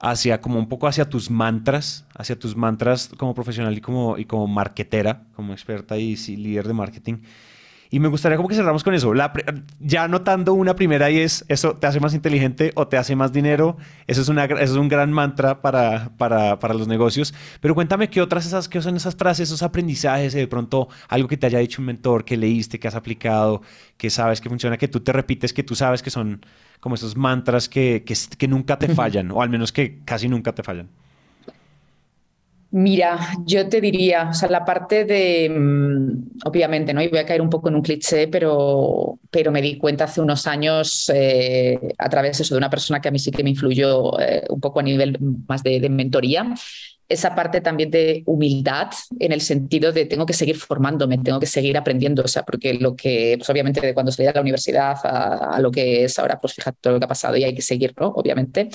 hacia 0.00 0.40
como 0.40 0.58
un 0.58 0.68
poco 0.68 0.86
hacia 0.86 1.08
tus 1.08 1.30
mantras, 1.30 2.06
hacia 2.14 2.38
tus 2.38 2.56
mantras 2.56 3.10
como 3.16 3.34
profesional 3.34 3.76
y 3.76 3.80
como, 3.80 4.16
y 4.16 4.24
como 4.24 4.46
marketera, 4.46 5.22
como 5.34 5.52
experta 5.52 5.96
y, 5.96 6.16
líder 6.16 6.68
de 6.68 6.74
marketing. 6.74 7.18
Y 7.90 8.00
me 8.00 8.08
gustaría 8.08 8.36
como 8.36 8.50
que 8.50 8.54
cerramos 8.54 8.84
con 8.84 8.92
eso. 8.92 9.14
ya 9.80 10.04
anotando 10.04 10.52
una 10.52 10.76
primera 10.76 11.10
y 11.10 11.20
es, 11.20 11.46
¿eso 11.48 11.74
te 11.74 11.86
hace 11.86 12.00
más 12.00 12.12
inteligente 12.12 12.70
o 12.74 12.86
te 12.86 12.98
hace 12.98 13.16
más 13.16 13.32
dinero? 13.32 13.78
Eso 14.06 14.20
es, 14.20 14.28
una, 14.28 14.44
eso 14.44 14.58
es 14.58 14.70
un 14.72 14.88
gran 14.88 15.10
mantra 15.10 15.62
para, 15.62 16.10
para, 16.18 16.58
para, 16.58 16.74
los 16.74 16.86
negocios. 16.86 17.32
Pero 17.62 17.74
cuéntame 17.74 18.10
qué 18.10 18.20
otras 18.20 18.44
esas, 18.44 18.68
qué 18.68 18.82
son 18.82 18.94
esas 18.96 19.16
frases, 19.16 19.48
esos 19.48 19.62
aprendizajes, 19.62 20.34
de 20.34 20.46
pronto 20.46 20.88
algo 21.08 21.28
que 21.28 21.38
te 21.38 21.46
haya 21.46 21.60
dicho 21.60 21.80
un 21.80 21.86
mentor, 21.86 22.26
que 22.26 22.36
leíste, 22.36 22.78
que 22.78 22.88
has 22.88 22.94
aplicado, 22.94 23.62
que 23.96 24.10
sabes 24.10 24.42
que 24.42 24.50
funciona, 24.50 24.76
que 24.76 24.88
tú 24.88 25.00
te 25.00 25.12
repites, 25.12 25.54
que 25.54 25.62
tú 25.62 25.74
sabes 25.74 26.02
que 26.02 26.10
son 26.10 26.42
como 26.80 26.94
esos 26.94 27.16
mantras 27.16 27.68
que, 27.68 28.04
que, 28.04 28.48
nunca 28.48 28.78
te 28.78 28.88
fallan, 28.88 29.30
o 29.30 29.42
al 29.42 29.50
menos 29.50 29.72
que 29.72 30.00
casi 30.04 30.28
nunca 30.28 30.54
te 30.54 30.62
fallan? 30.62 30.88
Mira, 32.70 33.18
yo 33.46 33.66
te 33.66 33.80
diría, 33.80 34.28
o 34.28 34.34
sea, 34.34 34.50
la 34.50 34.62
parte 34.62 35.06
de, 35.06 35.48
mm, 35.48 36.40
obviamente, 36.44 36.92
¿no? 36.92 37.00
Y 37.00 37.08
voy 37.08 37.18
a 37.18 37.24
caer 37.24 37.40
un 37.40 37.48
poco 37.48 37.70
en 37.70 37.76
un 37.76 37.82
cliché, 37.82 38.28
pero, 38.28 39.18
pero 39.30 39.50
me 39.50 39.62
di 39.62 39.78
cuenta 39.78 40.04
hace 40.04 40.20
unos 40.20 40.46
años 40.46 41.10
eh, 41.14 41.78
a 41.96 42.08
través 42.10 42.36
de 42.36 42.42
eso, 42.42 42.54
de 42.54 42.58
una 42.58 42.68
persona 42.68 43.00
que 43.00 43.08
a 43.08 43.10
mí 43.10 43.18
sí 43.18 43.30
que 43.30 43.42
me 43.42 43.50
influyó 43.50 44.20
eh, 44.20 44.44
un 44.50 44.60
poco 44.60 44.80
a 44.80 44.82
nivel 44.82 45.16
más 45.48 45.62
de, 45.62 45.80
de 45.80 45.88
mentoría, 45.88 46.54
esa 47.08 47.34
parte 47.34 47.60
también 47.60 47.90
de 47.90 48.22
humildad 48.26 48.88
en 49.18 49.32
el 49.32 49.40
sentido 49.40 49.92
de 49.92 50.04
tengo 50.04 50.26
que 50.26 50.34
seguir 50.34 50.56
formándome, 50.56 51.18
tengo 51.18 51.40
que 51.40 51.46
seguir 51.46 51.78
aprendiendo, 51.78 52.22
o 52.22 52.28
sea, 52.28 52.42
porque 52.42 52.74
lo 52.74 52.94
que, 52.94 53.36
pues 53.38 53.48
obviamente 53.48 53.80
de 53.80 53.94
cuando 53.94 54.12
salí 54.12 54.26
de 54.26 54.34
la 54.34 54.42
universidad 54.42 54.96
a, 55.04 55.58
lo 55.60 55.70
que 55.70 56.04
es 56.04 56.18
ahora, 56.18 56.38
pues 56.38 56.54
fíjate 56.54 56.78
todo 56.80 56.92
lo 56.94 56.98
que 56.98 57.06
ha 57.06 57.08
pasado 57.08 57.36
y 57.36 57.44
hay 57.44 57.54
que 57.54 57.62
seguir, 57.62 57.94
¿no? 57.98 58.08
Obviamente. 58.08 58.68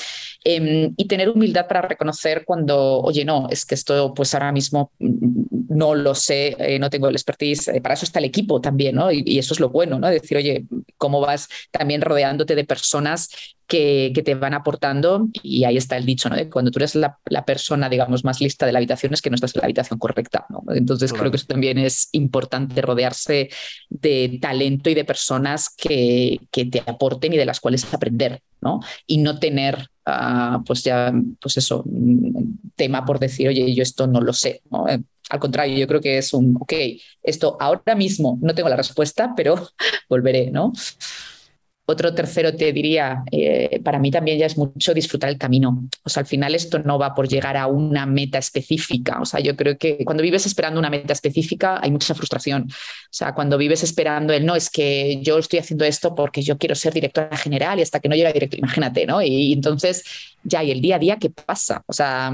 Em, 0.44 0.94
y 0.98 1.06
tener 1.06 1.30
humildad 1.30 1.68
para 1.68 1.82
reconocer 1.84 2.44
cuando, 2.46 3.02
oye, 3.02 3.24
no, 3.24 3.48
es 3.52 3.66
que 3.66 3.76
esto 3.76 4.14
pues 4.14 4.34
ahora 4.34 4.52
mismo 4.52 4.92
no 5.00 5.94
lo 5.96 6.16
sé, 6.16 6.56
eh, 6.58 6.80
no 6.80 6.90
tengo 6.90 7.08
el 7.08 7.16
expertise, 7.16 7.68
eh, 7.68 7.82
para 7.82 7.94
eso 7.94 8.06
está 8.06 8.20
el 8.20 8.26
equipo 8.26 8.60
también, 8.62 8.96
¿no? 8.96 9.12
Y, 9.12 9.24
y, 9.26 9.40
eso 9.40 9.54
es 9.54 9.60
lo 9.60 9.70
bueno, 9.70 10.00
¿no? 10.00 10.10
Decir, 10.10 10.38
oye, 10.38 10.66
¿cómo 10.98 11.22
vas 11.22 11.48
también 11.72 12.02
rodeándote 12.02 12.56
de 12.56 12.64
personas 12.66 13.30
que, 13.68 14.12
te 14.24 14.36
van 14.36 14.54
aportando 14.54 15.28
y 15.42 15.64
ahí 15.64 15.78
está 15.78 15.98
el 15.98 16.06
dicho, 16.06 16.30
¿no? 16.30 16.36
De 16.36 16.50
cuando 16.50 16.72
tú 16.72 16.80
eres 16.80 16.96
la, 16.96 17.18
persona, 17.46 17.90
digamos, 17.90 18.24
más 18.24 18.42
lista 18.42 18.66
de 18.66 18.72
la 18.72 18.80
habitación 18.80 19.14
es 19.14 19.22
que 19.22 19.30
no 19.30 19.36
estás 19.36 19.56
en 19.56 19.62
la 19.62 19.66
habitación 19.66 20.00
correcta, 20.00 20.46
¿no? 20.50 20.64
Entonces 20.74 21.14
creo 21.14 21.32
que 21.32 21.38
eso 21.38 21.48
también 21.48 21.78
es 21.78 22.10
importante 22.12 22.82
rodearse 22.82 23.50
de 23.90 24.40
talento 24.42 24.90
y 24.90 24.94
de 24.94 25.06
personas 25.06 25.70
que, 25.70 26.40
que 26.52 26.66
te 26.66 26.84
aporten 26.86 27.34
y 27.34 27.38
de 27.38 27.46
las 27.46 27.60
cuales 27.60 27.92
aprender, 27.94 28.42
¿no? 28.62 28.80
Y 29.08 29.18
no 29.18 29.40
tener, 29.40 29.88
ah, 30.06 30.62
pues 30.66 30.84
ya, 30.84 31.14
pues 31.42 31.58
eso, 31.58 31.84
tema 32.76 33.06
por 33.06 33.20
decir, 33.20 33.48
oye, 33.48 33.74
yo 33.74 33.84
esto 33.84 34.08
no 34.08 34.22
lo 34.22 34.34
sé, 34.34 34.62
¿no? 34.70 34.88
Eh, 34.88 35.02
al 35.30 35.40
contrario, 35.40 35.78
yo 35.78 35.88
creo 35.88 36.02
que 36.02 36.18
es 36.18 36.34
un, 36.34 36.58
ok, 36.60 36.74
esto 37.24 37.58
ahora 37.60 37.96
mismo 37.96 38.38
no 38.42 38.54
tengo 38.54 38.70
la 38.70 38.76
respuesta, 38.76 39.34
pero 39.36 39.56
volveré, 40.10 40.52
¿no? 40.52 40.74
Otro 41.86 42.16
tercero 42.16 42.56
te 42.56 42.72
diría, 42.72 43.24
eh, 43.30 43.82
para 43.84 44.00
mí 44.00 44.10
también 44.10 44.38
ya 44.38 44.46
es 44.46 44.58
mucho 44.58 44.94
disfrutar 44.94 45.30
el 45.30 45.38
camino. 45.38 45.84
O 46.04 46.10
sea, 46.10 46.22
al 46.22 46.28
final 46.28 46.56
esto 46.56 46.80
no 46.80 46.98
va 46.98 47.14
por 47.14 47.28
llegar 47.28 47.58
a 47.58 47.68
una 47.68 48.06
meta 48.06 48.38
específica. 48.38 49.20
O 49.20 49.26
sea, 49.26 49.42
yo 49.42 49.58
creo 49.58 49.78
que 49.78 50.06
cuando 50.06 50.24
vives 50.24 50.46
esperando 50.46 50.80
una 50.80 50.90
meta 50.90 51.12
específica 51.12 51.80
hay 51.82 51.92
mucha 51.92 52.16
frustración. 52.16 52.64
O 52.64 53.08
sea, 53.10 53.34
cuando 53.34 53.58
vives 53.58 53.84
esperando 53.84 54.32
el 54.32 54.46
no, 54.46 54.56
es 54.56 54.70
que 54.70 55.20
yo 55.22 55.38
estoy 55.38 55.60
haciendo 55.60 55.84
esto 55.84 56.16
porque 56.16 56.42
yo 56.42 56.58
quiero 56.58 56.74
ser 56.74 56.94
directora 56.94 57.36
general 57.36 57.80
y 57.80 57.82
hasta 57.82 58.00
que 58.00 58.08
no 58.08 58.16
llega 58.16 58.32
director, 58.32 58.60
imagínate, 58.60 59.06
¿no? 59.06 59.22
Y, 59.22 59.52
entonces 59.52 60.06
ya, 60.44 60.64
y 60.64 60.72
el 60.72 60.80
día 60.80 60.96
a 60.96 61.00
día, 61.00 61.18
¿qué 61.18 61.30
pasa? 61.32 61.84
O 61.88 61.92
sea, 61.92 62.34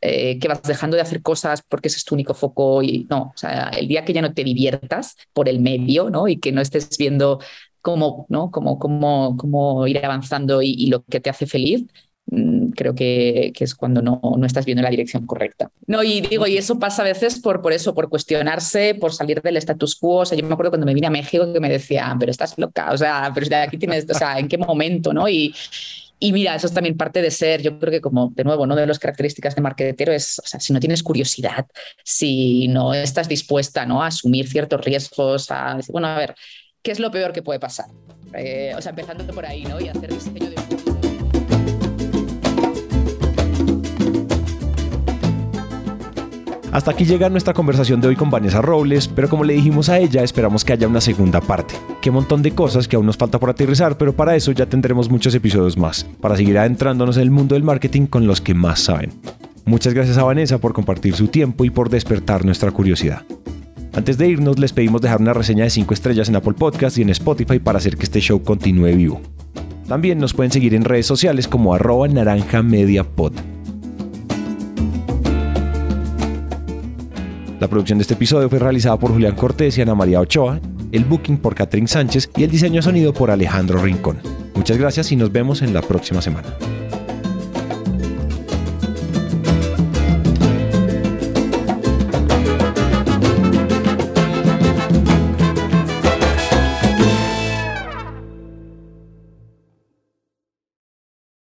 eh, 0.00 0.38
que 0.38 0.48
vas 0.48 0.62
dejando 0.62 0.96
de 0.96 1.02
hacer 1.02 1.22
cosas 1.22 1.62
porque 1.62 1.88
ese 1.88 1.98
es 1.98 2.04
tu 2.04 2.14
único 2.14 2.34
foco 2.34 2.82
y 2.82 3.06
no, 3.10 3.32
o 3.34 3.36
sea, 3.36 3.68
el 3.68 3.86
día 3.86 4.04
que 4.04 4.14
ya 4.14 4.22
no 4.22 4.32
te 4.32 4.42
diviertas 4.42 5.16
por 5.32 5.48
el 5.48 5.60
medio, 5.60 6.10
¿no? 6.10 6.26
Y 6.26 6.38
que 6.38 6.52
no 6.52 6.60
estés 6.60 6.96
viendo 6.98 7.38
cómo, 7.80 8.26
¿no? 8.28 8.50
cómo, 8.50 8.78
cómo, 8.78 9.36
cómo 9.36 9.86
ir 9.86 10.04
avanzando 10.04 10.62
y, 10.62 10.86
lo 10.86 11.04
que 11.04 11.20
te 11.20 11.30
hace 11.30 11.46
feliz, 11.46 11.86
mm, 12.26 12.70
creo 12.70 12.94
que, 12.94 13.52
que, 13.54 13.64
es 13.64 13.74
cuando 13.74 14.02
no, 14.02 14.20
no 14.22 14.46
estás 14.46 14.64
viendo 14.64 14.82
la 14.82 14.90
dirección 14.90 15.26
correcta. 15.26 15.70
No, 15.86 16.02
y 16.02 16.20
digo, 16.20 16.46
y 16.46 16.56
eso 16.56 16.78
pasa 16.78 17.02
a 17.02 17.04
veces 17.04 17.38
por, 17.40 17.62
por 17.62 17.72
eso, 17.72 17.94
por 17.94 18.08
cuestionarse, 18.08 18.94
por 18.94 19.12
salir 19.12 19.42
del 19.42 19.56
status 19.56 19.96
quo. 19.96 20.20
O 20.20 20.26
sea, 20.26 20.38
yo 20.38 20.46
me 20.46 20.52
acuerdo 20.52 20.72
cuando 20.72 20.86
me 20.86 20.94
vine 20.94 21.06
a 21.06 21.10
México 21.10 21.52
que 21.52 21.60
me 21.60 21.68
decía, 21.68 22.14
pero 22.18 22.30
estás 22.30 22.58
loca, 22.58 22.92
o 22.92 22.98
sea, 22.98 23.30
pero 23.34 23.46
aquí 23.56 23.78
tienes, 23.78 24.08
o 24.10 24.14
sea, 24.14 24.38
¿en 24.38 24.48
qué 24.48 24.58
momento? 24.58 25.12
¿no? 25.12 25.28
Y, 25.28 25.54
y 26.22 26.32
mira, 26.32 26.54
eso 26.54 26.66
es 26.66 26.74
también 26.74 26.98
parte 26.98 27.22
de 27.22 27.30
ser, 27.30 27.62
yo 27.62 27.78
creo 27.78 27.90
que 27.90 28.02
como, 28.02 28.30
de 28.34 28.44
nuevo, 28.44 28.62
una 28.62 28.76
de 28.76 28.86
las 28.86 28.98
características 28.98 29.54
de 29.54 29.62
marketero 29.62 30.12
es, 30.12 30.38
o 30.38 30.46
sea, 30.46 30.60
si 30.60 30.74
no 30.74 30.78
tienes 30.78 31.02
curiosidad, 31.02 31.66
si 32.04 32.68
no 32.68 32.92
estás 32.92 33.26
dispuesta 33.26 33.86
¿no? 33.86 34.02
a 34.02 34.08
asumir 34.08 34.46
ciertos 34.46 34.84
riesgos, 34.84 35.50
a 35.50 35.76
decir, 35.76 35.92
bueno, 35.92 36.08
a 36.08 36.18
ver, 36.18 36.34
¿qué 36.82 36.92
es 36.92 37.00
lo 37.00 37.10
peor 37.10 37.32
que 37.32 37.42
puede 37.42 37.60
pasar? 37.60 37.86
Eh, 38.34 38.72
o 38.76 38.80
sea, 38.80 38.90
empezando 38.90 39.26
por 39.32 39.44
ahí, 39.44 39.64
¿no? 39.64 39.80
Y 39.80 39.88
hacer 39.88 40.12
diseño 40.12 40.50
de... 40.50 40.56
Hasta 46.72 46.92
aquí 46.92 47.04
llega 47.04 47.28
nuestra 47.28 47.52
conversación 47.52 48.00
de 48.00 48.06
hoy 48.06 48.16
con 48.16 48.30
Vanessa 48.30 48.62
Robles, 48.62 49.08
pero 49.08 49.28
como 49.28 49.42
le 49.42 49.54
dijimos 49.54 49.88
a 49.88 49.98
ella, 49.98 50.22
esperamos 50.22 50.64
que 50.64 50.72
haya 50.72 50.86
una 50.86 51.00
segunda 51.00 51.40
parte. 51.40 51.74
Qué 52.00 52.12
montón 52.12 52.42
de 52.42 52.52
cosas 52.52 52.86
que 52.86 52.94
aún 52.94 53.06
nos 53.06 53.16
falta 53.16 53.40
por 53.40 53.50
aterrizar, 53.50 53.98
pero 53.98 54.12
para 54.12 54.36
eso 54.36 54.52
ya 54.52 54.66
tendremos 54.66 55.10
muchos 55.10 55.34
episodios 55.34 55.76
más, 55.76 56.04
para 56.20 56.36
seguir 56.36 56.56
adentrándonos 56.58 57.16
en 57.16 57.24
el 57.24 57.32
mundo 57.32 57.56
del 57.56 57.64
marketing 57.64 58.06
con 58.06 58.28
los 58.28 58.40
que 58.40 58.54
más 58.54 58.78
saben. 58.78 59.10
Muchas 59.64 59.94
gracias 59.94 60.16
a 60.16 60.22
Vanessa 60.22 60.58
por 60.58 60.72
compartir 60.72 61.16
su 61.16 61.26
tiempo 61.26 61.64
y 61.64 61.70
por 61.70 61.90
despertar 61.90 62.44
nuestra 62.44 62.70
curiosidad. 62.70 63.24
Antes 63.92 64.18
de 64.18 64.28
irnos, 64.28 64.58
les 64.58 64.72
pedimos 64.72 65.00
dejar 65.00 65.20
una 65.20 65.34
reseña 65.34 65.64
de 65.64 65.70
5 65.70 65.92
estrellas 65.94 66.28
en 66.28 66.36
Apple 66.36 66.54
Podcast 66.54 66.96
y 66.98 67.02
en 67.02 67.10
Spotify 67.10 67.58
para 67.58 67.78
hacer 67.78 67.96
que 67.96 68.04
este 68.04 68.20
show 68.20 68.42
continúe 68.42 68.94
vivo. 68.94 69.20
También 69.88 70.18
nos 70.18 70.32
pueden 70.32 70.52
seguir 70.52 70.74
en 70.74 70.84
redes 70.84 71.06
sociales 71.06 71.48
como 71.48 71.74
arroba 71.74 72.06
naranja 72.06 72.62
media 72.62 73.02
pod. 73.02 73.32
La 77.58 77.68
producción 77.68 77.98
de 77.98 78.02
este 78.02 78.14
episodio 78.14 78.48
fue 78.48 78.60
realizada 78.60 78.96
por 78.96 79.10
Julián 79.10 79.34
Cortés 79.34 79.76
y 79.76 79.82
Ana 79.82 79.96
María 79.96 80.20
Ochoa, 80.20 80.60
el 80.92 81.04
booking 81.04 81.38
por 81.38 81.56
Catherine 81.56 81.88
Sánchez 81.88 82.30
y 82.36 82.44
el 82.44 82.50
diseño 82.50 82.82
sonido 82.82 83.12
por 83.12 83.30
Alejandro 83.30 83.82
Rincón. 83.82 84.18
Muchas 84.54 84.78
gracias 84.78 85.10
y 85.10 85.16
nos 85.16 85.32
vemos 85.32 85.62
en 85.62 85.74
la 85.74 85.82
próxima 85.82 86.22
semana. 86.22 86.48